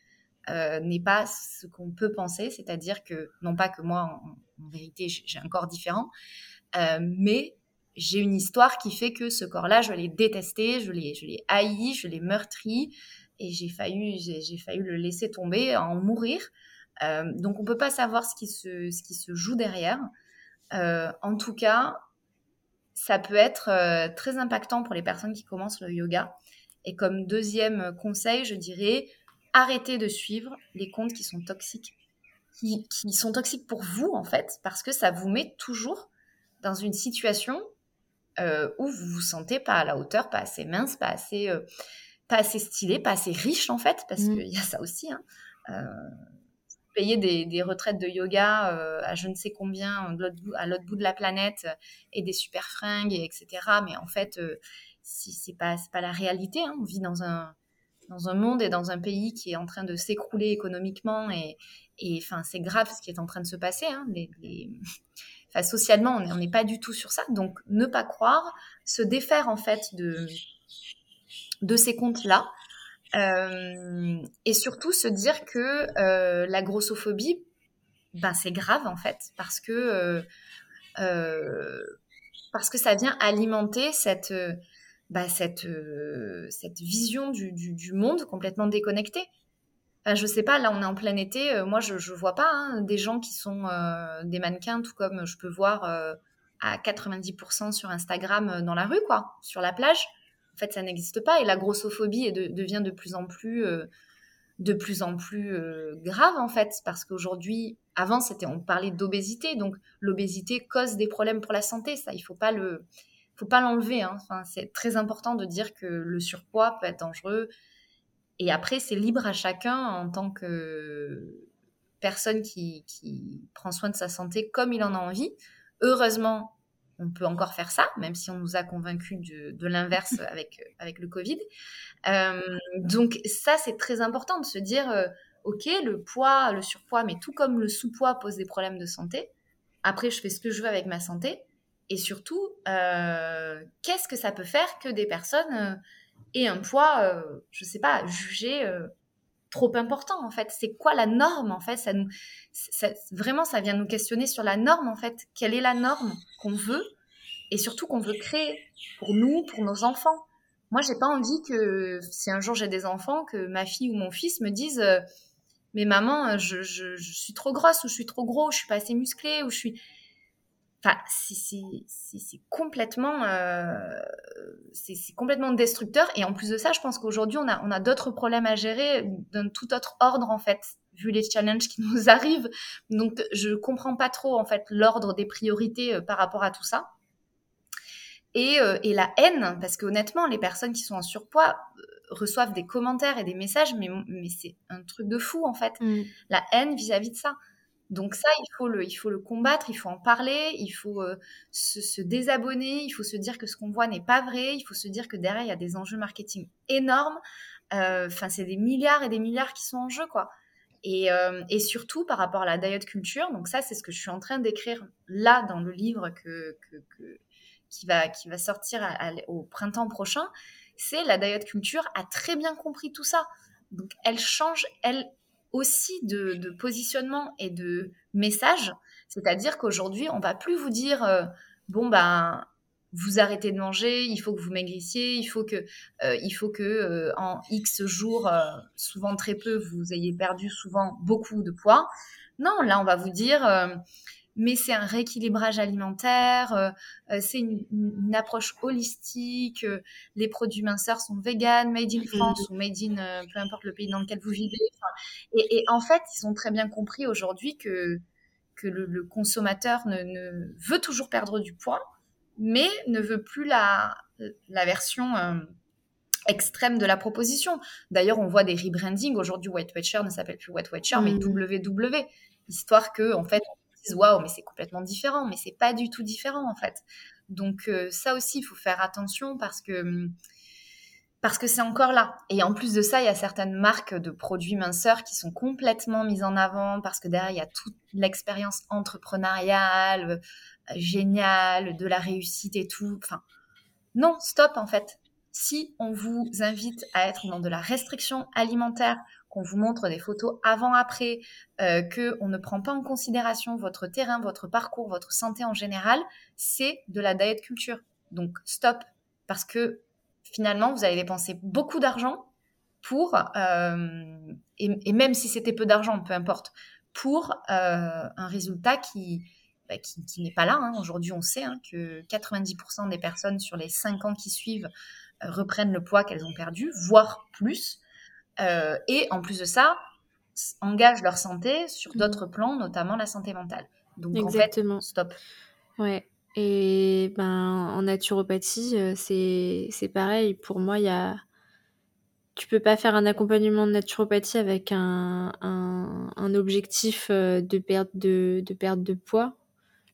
[0.48, 5.08] Euh, n'est pas ce qu'on peut penser, c'est-à-dire que, non pas que moi, en, vérité,
[5.08, 6.08] j'ai un corps différent,
[6.76, 7.56] euh, mais
[7.96, 12.06] j'ai une histoire qui fait que ce corps-là, je l'ai détesté, je l'ai haï, je
[12.06, 12.96] l'ai meurtri,
[13.38, 16.40] et j'ai failli, j'ai, failli le laisser tomber, en mourir.
[17.02, 20.00] Euh, donc on peut pas savoir ce qui se, ce qui se joue derrière.
[20.70, 21.96] en tout cas,
[22.94, 26.34] ça peut être très impactant pour les personnes qui commencent le yoga.
[26.84, 29.08] Et comme deuxième conseil, je dirais,
[29.56, 31.96] arrêtez de suivre les comptes qui sont toxiques,
[32.58, 36.10] qui, sont toxiques pour vous en fait, parce que ça vous met toujours
[36.60, 37.62] dans une situation
[38.38, 41.60] euh, où vous vous sentez pas à la hauteur, pas assez mince, pas assez, euh,
[42.28, 44.34] pas assez stylé, pas assez riche en fait, parce mmh.
[44.34, 45.12] qu'il y a ça aussi.
[45.12, 45.20] Hein.
[45.70, 45.82] Euh,
[46.94, 48.68] payer des, retraites de yoga
[49.04, 50.16] à je ne sais combien
[50.56, 51.66] à l'autre bout de la planète
[52.14, 53.46] et des super fringues, etc.
[53.84, 54.40] Mais en fait,
[55.02, 56.60] si c'est pas, pas la réalité.
[56.62, 56.74] Hein.
[56.80, 57.54] On vit dans un,
[58.08, 61.58] dans un monde et dans un pays qui est en train de s'écrouler économiquement et,
[61.98, 63.86] et enfin c'est grave ce qui est en train de se passer.
[63.86, 64.06] Hein.
[64.08, 64.70] Les,
[65.50, 67.22] Enfin, socialement, on n'est pas du tout sur ça.
[67.30, 68.52] Donc, ne pas croire,
[68.84, 70.26] se défaire en fait de,
[71.62, 72.46] de ces comptes-là.
[73.14, 77.42] Euh, et surtout se dire que euh, la grossophobie,
[78.14, 80.24] ben, c'est grave en fait, parce que,
[80.98, 81.82] euh,
[82.52, 84.34] parce que ça vient alimenter cette,
[85.10, 85.68] bah, cette,
[86.50, 89.24] cette vision du, du, monde complètement déconnectée.
[90.04, 92.50] Enfin, je sais pas, là on est en plein été, moi je, je vois pas
[92.50, 93.68] hein, des gens qui sont
[94.24, 95.84] des mannequins, tout comme je peux voir
[96.60, 100.06] à 90% sur Instagram dans la rue, quoi, sur la plage.
[100.56, 101.40] En fait, ça n'existe pas.
[101.40, 103.64] Et la grossophobie devient de plus en plus
[105.18, 106.80] plus euh, grave en fait.
[106.84, 109.56] Parce qu'aujourd'hui avant c'était on parlait d'obésité.
[109.56, 111.96] Donc l'obésité cause des problèmes pour la santé.
[111.96, 112.52] Ça il faut pas
[113.34, 114.16] faut pas l'enlever hein.
[114.16, 117.48] enfin, c'est très important de dire que le surpoids peut être dangereux.
[118.38, 121.46] Et après c'est libre à chacun en tant que
[122.00, 122.84] personne qui
[123.54, 125.32] prend soin de sa santé comme il en a envie.
[125.82, 126.55] Heureusement
[126.98, 130.98] on peut encore faire ça, même si on nous a convaincus de, l'inverse avec, avec
[130.98, 131.38] le Covid.
[132.08, 132.40] Euh,
[132.78, 135.06] donc ça, c'est très important de se dire, euh,
[135.44, 139.30] ok, le poids, le surpoids, mais tout comme le sous-poids pose des problèmes de santé,
[139.82, 141.40] après, je fais ce que je veux avec ma santé.
[141.90, 145.80] Et surtout, euh, qu'est-ce que ça peut faire que des personnes
[146.34, 147.22] aient un poids,
[147.52, 148.68] je sais pas, jugé
[149.50, 150.48] trop important en fait.
[150.50, 151.76] C'est quoi la norme en fait?
[151.76, 152.08] Ça nous,
[153.12, 155.14] Vraiment, ça vient nous questionner sur la norme en fait.
[155.34, 156.84] Quelle est la norme qu'on veut
[157.50, 158.58] et surtout qu'on veut créer
[158.98, 160.26] pour nous, pour nos enfants?
[160.70, 163.94] Moi, j'ai pas envie que si un jour j'ai des enfants, que ma fille ou
[163.94, 164.98] mon fils me disent euh,
[165.74, 168.66] mais maman, je, je, je, suis trop grosse ou je suis trop gros, je suis
[168.66, 169.80] pas assez musclé ou je suis
[170.86, 173.98] Enfin, c'est complètement, euh,
[174.72, 176.08] c'est complètement destructeur.
[176.14, 178.54] Et en plus de ça, je pense qu'aujourd'hui, on a, on a d'autres problèmes à
[178.54, 180.60] gérer d'un tout autre ordre, en fait,
[180.94, 182.48] vu les challenges qui nous arrivent.
[182.90, 186.64] Donc, je comprends pas trop, en fait, l'ordre des priorités euh, par rapport à tout
[186.64, 186.90] ça.
[188.34, 191.56] Et, euh, et la haine, parce que honnêtement, les personnes qui sont en surpoids
[192.10, 195.72] reçoivent des commentaires et des messages, mais, mais c'est un truc de fou, en fait.
[195.80, 196.02] Mm.
[196.30, 197.34] La haine vis-à-vis -vis de ça.
[197.90, 201.16] Donc ça, il faut le, combattre, il faut en parler, il faut euh,
[201.52, 204.74] se, désabonner, il faut se dire que ce qu'on voit n'est pas vrai, il faut
[204.74, 207.18] se dire que derrière, il y a des enjeux marketing énormes.
[207.74, 210.30] Euh, enfin, c'est des milliards et des milliards qui sont en jeu, quoi.
[210.82, 213.92] Et, euh, et surtout par rapport à la diet culture, donc ça, c'est ce que
[213.92, 216.10] je suis en train d'écrire là dans le livre
[217.70, 218.86] qui va sortir
[219.28, 220.28] au printemps prochain,
[220.76, 223.26] c'est la diet culture a très bien compris tout ça.
[223.72, 225.10] Donc elle change, elle,
[225.52, 228.72] aussi de, positionnement et de message.
[229.08, 231.22] C'est-à-dire qu'aujourd'hui, on va plus vous dire euh,
[231.68, 232.44] bon ben
[232.92, 235.66] vous arrêtez de manger, il faut que vous maigrissiez, il faut que
[236.04, 238.30] euh, il faut que euh, en X jours,
[238.74, 241.88] souvent très peu, vous ayez perdu souvent beaucoup de poids.
[242.38, 243.42] Non, là on va vous dire
[244.36, 246.70] mais c'est un rééquilibrage alimentaire, euh,
[247.10, 249.80] euh, c'est une, approche holistique, euh,
[250.14, 253.88] les produits minceurs sont vegan, made in France ou made in peu importe le pays
[253.88, 254.58] dans lequel vous vivez.
[255.34, 257.98] Et, en fait, ils ont très bien compris aujourd'hui que,
[258.54, 261.82] que le, consommateur ne, veut toujours perdre du poids,
[262.38, 263.96] mais ne veut plus la,
[264.48, 265.14] la version
[266.28, 267.60] extrême de la proposition.
[267.90, 269.16] D'ailleurs, on voit des rebrandings.
[269.16, 271.96] Aujourd'hui, White Watcher ne s'appelle plus White Watcher, mais WW.
[271.96, 272.06] Mmh.
[272.48, 273.42] Histoire que, en fait,
[273.94, 276.82] waouh, mais c'est complètement différent, mais c'est pas du tout différent en fait.
[277.28, 280.12] Donc euh, ça aussi, il faut faire attention parce que hum,
[281.20, 282.18] parce que c'est encore là.
[282.30, 285.32] Et en plus de ça, il y a certaines marques de produits minceurs qui sont
[285.32, 290.18] complètement mises en avant parce que derrière, il y a toute l'expérience entrepreneuriale, euh,
[290.76, 293.00] géniale, de la réussite et tout.
[293.02, 293.22] Enfin,
[293.94, 295.00] non, stop en fait.
[295.38, 298.96] Si on vous invite à être dans de la restriction alimentaire
[299.28, 301.20] qu'on vous montre des photos avant-après,
[301.60, 306.00] euh, qu'on ne prend pas en considération votre terrain, votre parcours, votre santé en général,
[306.36, 307.80] c'est de la diet culture.
[308.12, 308.78] Donc stop,
[309.26, 309.82] parce que
[310.22, 312.24] finalement, vous allez dépenser beaucoup d'argent
[312.80, 314.16] pour, euh,
[314.58, 316.54] et, même si c'était peu d'argent, peu importe,
[316.94, 319.22] pour euh, un résultat qui,
[319.68, 320.58] bah, qui, n'est pas là.
[320.62, 320.72] Hein.
[320.80, 324.70] Aujourd'hui, on sait hein, que 90% des personnes sur les 5 ans qui suivent
[325.22, 327.80] reprennent le poids qu'elles ont perdu, voire plus.
[328.40, 329.76] Euh, et en plus de ça,
[330.60, 331.98] engagent leur santé sur mmh.
[331.98, 333.66] d'autres plans, notamment la santé mentale.
[333.96, 334.76] Donc Exactement.
[334.76, 335.14] en fait, stop.
[335.78, 336.08] Ouais.
[336.36, 340.34] Et ben, en naturopathie, euh, c'est, c'est pareil.
[340.34, 341.16] Pour moi, il y a...
[342.34, 347.56] tu peux pas faire un accompagnement de naturopathie avec un, un, un objectif euh, de
[347.56, 349.34] perte de, de perte de poids.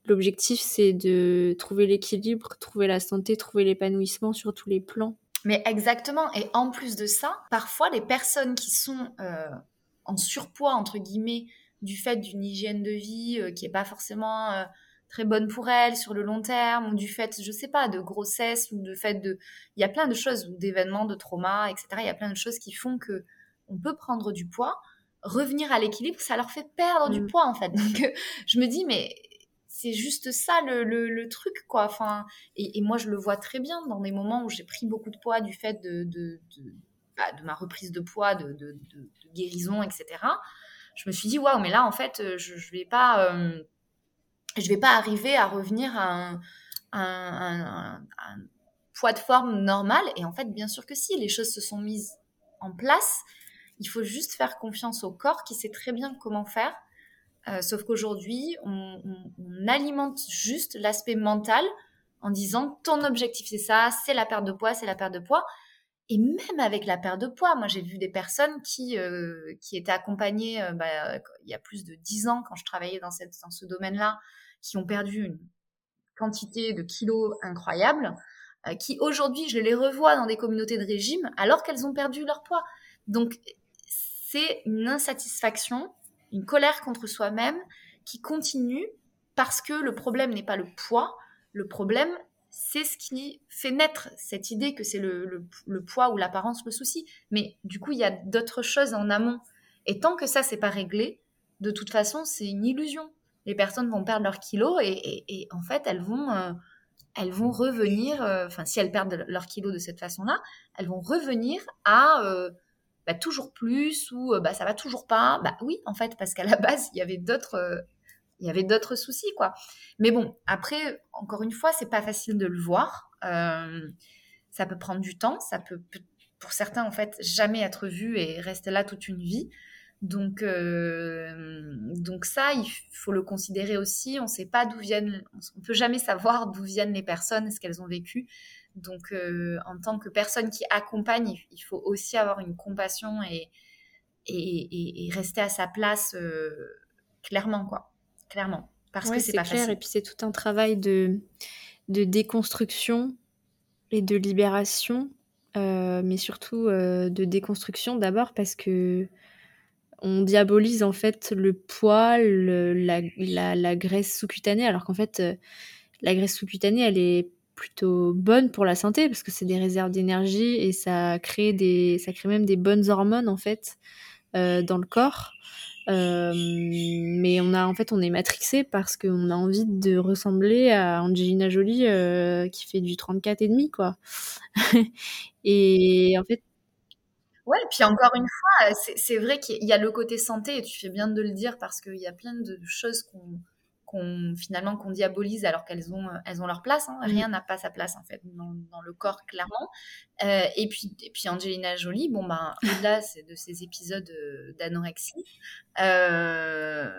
[0.05, 5.17] L'objectif, c'est de trouver l'équilibre, trouver la santé, trouver l'épanouissement sur tous les plans.
[5.45, 6.33] Mais exactement.
[6.35, 9.49] Et en plus de ça, parfois les personnes qui sont euh,
[10.05, 11.47] en surpoids, entre guillemets,
[11.83, 14.65] du fait d'une hygiène de vie euh, qui n'est pas forcément euh,
[15.09, 18.01] très bonne pour elles sur le long terme, ou du fait, je sais pas, de
[18.01, 19.39] grossesse, ou de fait de...
[19.77, 21.87] Il y a plein de choses, ou d'événements, de traumas, etc.
[21.99, 23.25] Il y a plein de choses qui font que
[23.69, 24.81] on peut prendre du poids,
[25.23, 27.27] revenir à l'équilibre, ça leur fait perdre du mm.
[27.29, 27.69] poids, en fait.
[27.71, 28.13] Donc,
[28.47, 29.15] je me dis, mais
[29.83, 31.89] c'est juste ça le, truc, quoi.
[32.57, 35.19] Et, moi, je le vois très bien dans des moments où j'ai pris beaucoup de
[35.19, 36.41] poids du fait de,
[37.17, 38.79] bah, ma reprise de poids, de,
[39.35, 40.05] guérison, etc.
[40.95, 43.63] Je me suis dit, waouh, mais là, en fait, je, je vais pas, euh,
[44.83, 46.39] arriver à revenir à
[46.93, 48.03] un,
[48.95, 50.05] poids de forme normal.
[50.17, 52.13] Et en fait, bien sûr que si, les choses se sont mises
[52.61, 53.23] en place.
[53.81, 56.73] Il faut juste faire confiance au corps qui sait très bien comment faire.
[57.49, 59.01] Euh, sauf qu'aujourd'hui, on,
[59.69, 61.65] alimente juste l'aspect mental
[62.21, 65.21] en disant ton objectif c'est ça, c'est la perte de poids, c'est la perte de
[65.21, 65.45] poids.
[66.09, 69.77] Et même avec la perte de poids, moi j'ai vu des personnes qui, euh, qui
[69.77, 73.13] étaient accompagnées euh, bah, il y a plus de 10 ans quand je travaillais dans,
[73.13, 74.19] cette, dans ce domaine-là,
[74.61, 75.39] qui ont perdu une
[76.17, 78.15] quantité de kilos incroyable,
[78.79, 82.43] qui aujourd'hui je les revois dans des communautés de régime alors qu'elles ont perdu leur
[82.43, 82.63] poids.
[83.07, 83.39] Donc
[83.87, 85.93] c'est une insatisfaction
[86.33, 87.59] une colère contre soi-même
[88.05, 88.87] qui continue
[89.35, 91.17] parce que le problème n'est pas le poids,
[91.53, 92.11] le problème,
[92.51, 95.47] c'est ce qui fait naître cette idée que c'est le,
[95.87, 97.07] poids ou l'apparence le souci.
[97.31, 99.41] Mais du coup, il y a d'autres choses en amont.
[99.87, 101.19] Et tant que ça, c'est pas réglé,
[101.61, 103.11] de toute façon, c'est une illusion.
[103.47, 106.53] Les personnes vont perdre leurs kilos et, en fait, elles vont, euh,
[107.17, 110.41] elles vont revenir, euh, enfin, si elles perdent leurs kilos de cette façon-là,
[110.77, 112.51] elles vont revenir à euh,
[113.07, 115.41] bah, toujours plus ou euh, bah, ça va toujours pas.
[115.43, 117.55] Bah oui, en fait, parce qu'à la base, il y avait d'autres.
[117.55, 117.81] Euh,
[118.41, 119.55] il y avait d'autres soucis, quoi.
[120.01, 123.13] Mais bon, après, encore une fois, c'est pas facile de le voir.
[123.25, 123.89] Euh,
[124.51, 125.81] ça peut prendre du temps, ça peut,
[126.41, 129.49] pour certains, en fait, jamais être vu et rester là toute une vie.
[130.01, 130.45] Donc,
[132.01, 134.19] donc ça, il faut le considérer aussi.
[134.19, 135.23] On ne sait pas d'où viennent,
[135.57, 138.27] on peut jamais savoir d'où viennent les personnes, ce qu'elles ont vécu.
[138.77, 143.51] Donc, euh, en tant que personne qui accompagne, il faut aussi avoir une compassion et,
[144.27, 146.51] et, rester à sa place euh,
[147.23, 147.93] clairement, quoi.
[148.29, 148.71] Clairement.
[148.93, 149.69] Parce que c'est pas clair.
[149.69, 151.21] Et puis, c'est tout un travail de,
[151.89, 153.15] de déconstruction
[153.91, 155.11] et de libération,
[155.57, 159.09] euh, mais surtout de déconstruction d'abord parce que
[160.05, 165.23] on diabolise en fait le poids, la, la, la, graisse sous-cutanée, alors qu'en fait,
[166.01, 169.91] la graisse sous-cutanée, elle est plutôt bonne pour la santé parce que c'est des réserves
[169.91, 173.77] d'énergie et ça crée des ça crée même des bonnes hormones en fait
[174.37, 175.33] euh, dans le corps.
[175.89, 180.71] Euh, mais on a en fait on est matrixé parce qu'on a envie de ressembler
[180.71, 183.97] à Angelina Jolie euh, qui fait du 34 et demi quoi.
[185.45, 186.43] Et en fait
[187.47, 190.79] Ouais, puis encore une fois, c'est vrai qu'il y a le côté santé, et tu
[190.79, 193.41] fais bien de le dire, parce qu'il y a plein de choses qu'on
[193.93, 196.89] qu'on finalement qu'on diabolise alors qu'elles ont elles ont leur place.
[196.89, 196.99] Hein.
[197.03, 197.05] Mm.
[197.05, 199.71] Rien n'a pas sa place en fait dans, le corps clairement.
[200.25, 205.25] Euh, et puis et puis Angelina Jolie, bon ben au-delà de ces épisodes euh, d'anorexie,
[205.81, 206.91] euh,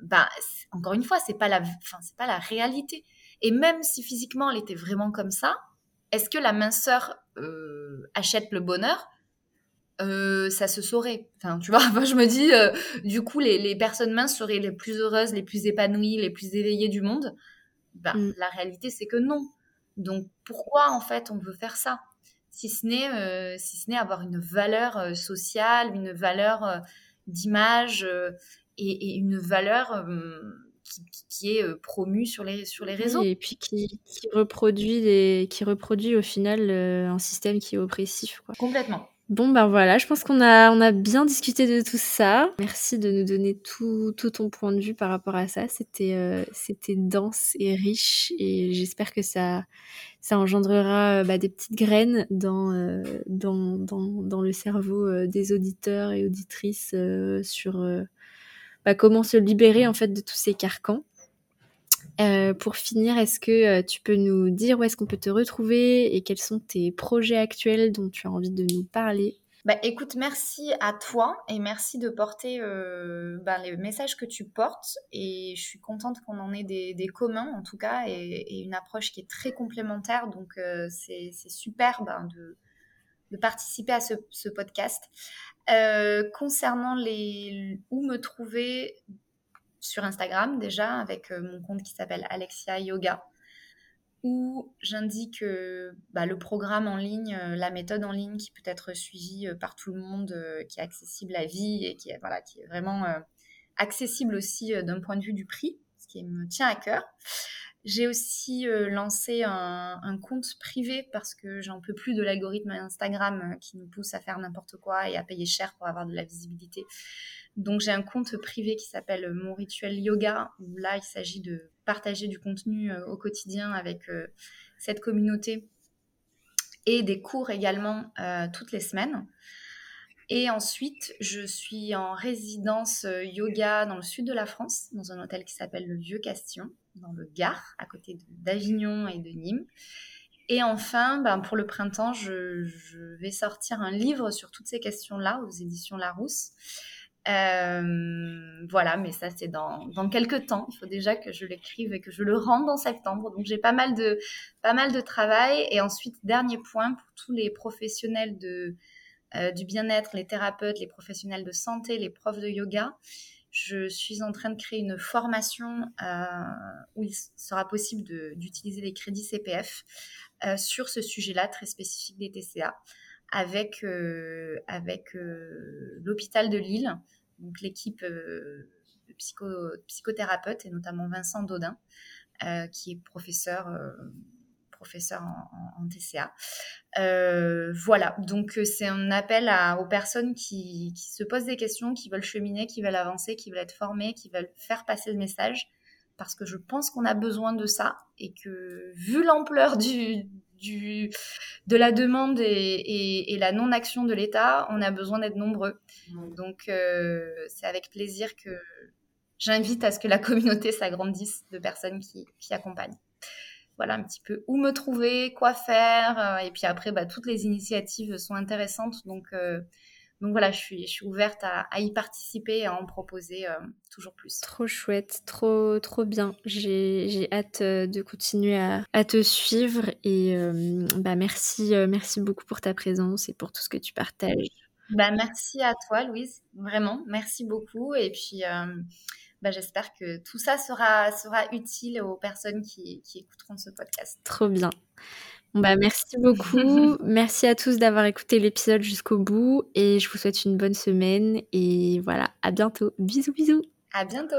[0.00, 0.26] ben
[0.72, 3.04] encore une fois c'est pas la enfin c'est pas la réalité.
[3.42, 5.56] Et même si physiquement elle était vraiment comme ça,
[6.10, 7.16] est-ce que la minceur
[8.14, 9.08] achète le bonheur?
[10.00, 11.28] Euh, ça se saurait.
[11.36, 12.70] Enfin, tu vois, moi, je me dis, euh,
[13.04, 16.88] du coup, les, personnes minces seraient les plus heureuses, les plus épanouies, les plus éveillées
[16.88, 17.34] du monde.
[17.94, 18.34] Ben, mm.
[18.36, 19.46] La réalité, c'est que non.
[19.96, 22.00] Donc, pourquoi, en fait, on veut faire ça?
[22.50, 26.82] Si ce n'est euh, si ce n'est avoir une valeur sociale, une valeur
[27.26, 28.06] d'image
[28.76, 30.04] et, une valeur
[31.28, 33.22] qui, est promue sur les, sur les réseaux.
[33.22, 38.42] et puis qui, qui reproduit, les, qui reproduit au final un système qui est oppressif.
[38.44, 38.54] Quoi.
[38.58, 39.08] Complètement.
[39.30, 42.52] Bon ben voilà, je pense qu'on a on a bien discuté de tout ça.
[42.58, 45.68] Merci de nous donner tout, tout ton point de vue par rapport à ça.
[45.68, 49.62] C'était euh, c'était dense et riche et j'espère que ça
[50.20, 55.52] ça engendrera euh, bah, des petites graines dans, euh, dans, dans, dans le cerveau des
[55.52, 56.92] auditeurs et auditrices
[57.44, 57.86] sur
[58.84, 61.04] bah, comment se libérer en fait de tous ces carcans.
[62.20, 65.30] Euh, pour finir, est-ce que euh, tu peux nous dire où est-ce qu'on peut te
[65.30, 69.38] retrouver et quels sont tes projets actuels dont tu as envie de nous parler?
[69.64, 74.44] Bah, écoute, merci à toi et merci de porter euh, bah, les messages que tu
[74.44, 74.98] portes.
[75.12, 79.12] Et je suis contente qu'on en ait des, communs en tout cas et, une approche
[79.12, 80.28] qui est très complémentaire.
[80.28, 80.58] Donc
[80.90, 85.04] c'est super ben, de, participer à ce, ce podcast.
[86.34, 88.96] concernant les où me trouver,
[89.80, 93.24] sur Instagram déjà avec euh, mon compte qui s'appelle Alexia Yoga
[94.22, 98.62] où j'indique euh, bah, le programme en ligne, euh, la méthode en ligne qui peut
[98.66, 100.34] être suivie par tout le monde,
[100.68, 102.20] qui est accessible à vie et qui est
[102.68, 103.06] vraiment
[103.78, 107.02] accessible aussi d'un point de vue du prix, ce qui me tient à cœur.
[107.86, 113.78] J'ai aussi lancé un, compte privé parce que j'en peux plus de l'algorithme Instagram qui
[113.78, 116.84] nous pousse à faire n'importe quoi et à payer cher pour avoir de la visibilité.
[117.56, 121.70] Donc j'ai un compte privé qui s'appelle Mon Rituel Yoga, où là il s'agit de
[121.84, 124.02] partager du contenu au quotidien avec
[124.78, 125.68] cette communauté
[126.86, 128.12] et des cours également
[128.52, 129.26] toutes les semaines.
[130.32, 135.20] Et ensuite, je suis en résidence yoga dans le sud de la France, dans un
[135.20, 139.66] hôtel qui s'appelle le Vieux Castillon, dans le Gard, à côté d'Avignon et de Nîmes.
[140.48, 145.40] Et enfin, ben, pour le printemps, je, vais sortir un livre sur toutes ces questions-là
[145.44, 146.50] aux éditions Larousse.
[147.28, 150.66] Euh, voilà, mais ça c'est dans, dans quelques temps.
[150.72, 153.30] Il faut déjà que je l'écrive et que je le rende en septembre.
[153.30, 154.18] Donc j'ai pas mal de
[154.62, 155.66] pas mal de travail.
[155.70, 158.76] Et ensuite, dernier point pour tous les professionnels de
[159.36, 162.96] euh, du bien-être, les thérapeutes, les professionnels de santé, les profs de yoga.
[163.50, 166.24] Je suis en train de créer une formation euh,
[166.94, 168.04] où il sera possible
[168.36, 169.84] d'utiliser les crédits CPF
[170.56, 172.74] sur ce sujet-là très spécifique des TCA
[173.32, 176.98] avec, euh, avec euh, l'hôpital de Lille,
[177.38, 178.68] donc l'équipe de
[179.18, 179.46] psycho,
[179.86, 181.78] psychothérapeutes et notamment Vincent Dodin,
[182.72, 183.68] qui est professeur
[184.70, 185.22] professeur
[185.76, 186.32] en, TCA.
[187.84, 192.22] voilà, donc c'est un appel aux personnes qui, qui, se posent des questions, qui veulent
[192.22, 195.70] cheminer, qui veulent avancer, qui veulent être formées, qui veulent faire passer le message
[196.20, 200.28] parce que je pense qu'on a besoin de ça et que vu l'ampleur du,
[200.60, 201.10] du,
[201.66, 205.80] de la demande et, la non-action de l'État, on a besoin d'être nombreux.
[206.36, 208.50] Donc euh, c'est avec plaisir que
[209.38, 212.98] j'invite à ce que la communauté s'agrandisse de personnes qui, qui, accompagnent.
[213.76, 217.26] Voilà un petit peu où me trouver, quoi faire, euh, et puis après, bah, toutes
[217.26, 219.60] les initiatives sont intéressantes, donc euh,
[220.20, 223.54] donc voilà, je suis, je suis ouverte à, y participer et à en proposer euh,
[223.90, 224.40] toujours plus.
[224.40, 226.34] Trop chouette, trop, trop bien.
[226.44, 232.44] J'ai hâte euh, de continuer à, à te suivre et euh, bah merci, merci beaucoup
[232.44, 234.48] pour ta présence et pour tout ce que tu partages.
[234.90, 236.42] Bah merci à toi, Louise.
[236.54, 237.94] Vraiment, merci beaucoup.
[237.94, 238.42] Et puis,
[239.40, 244.18] bah, j'espère que tout ça sera, sera utile aux personnes qui, qui écouteront ce podcast.
[244.24, 244.70] Trop bien.
[245.54, 246.96] Bah, merci beaucoup.
[247.04, 251.40] merci à tous d'avoir écouté l'épisode jusqu'au bout et je vous souhaite une bonne semaine
[251.52, 252.92] et voilà, à bientôt.
[252.98, 253.62] Bisous bisous.
[253.92, 254.36] À bientôt.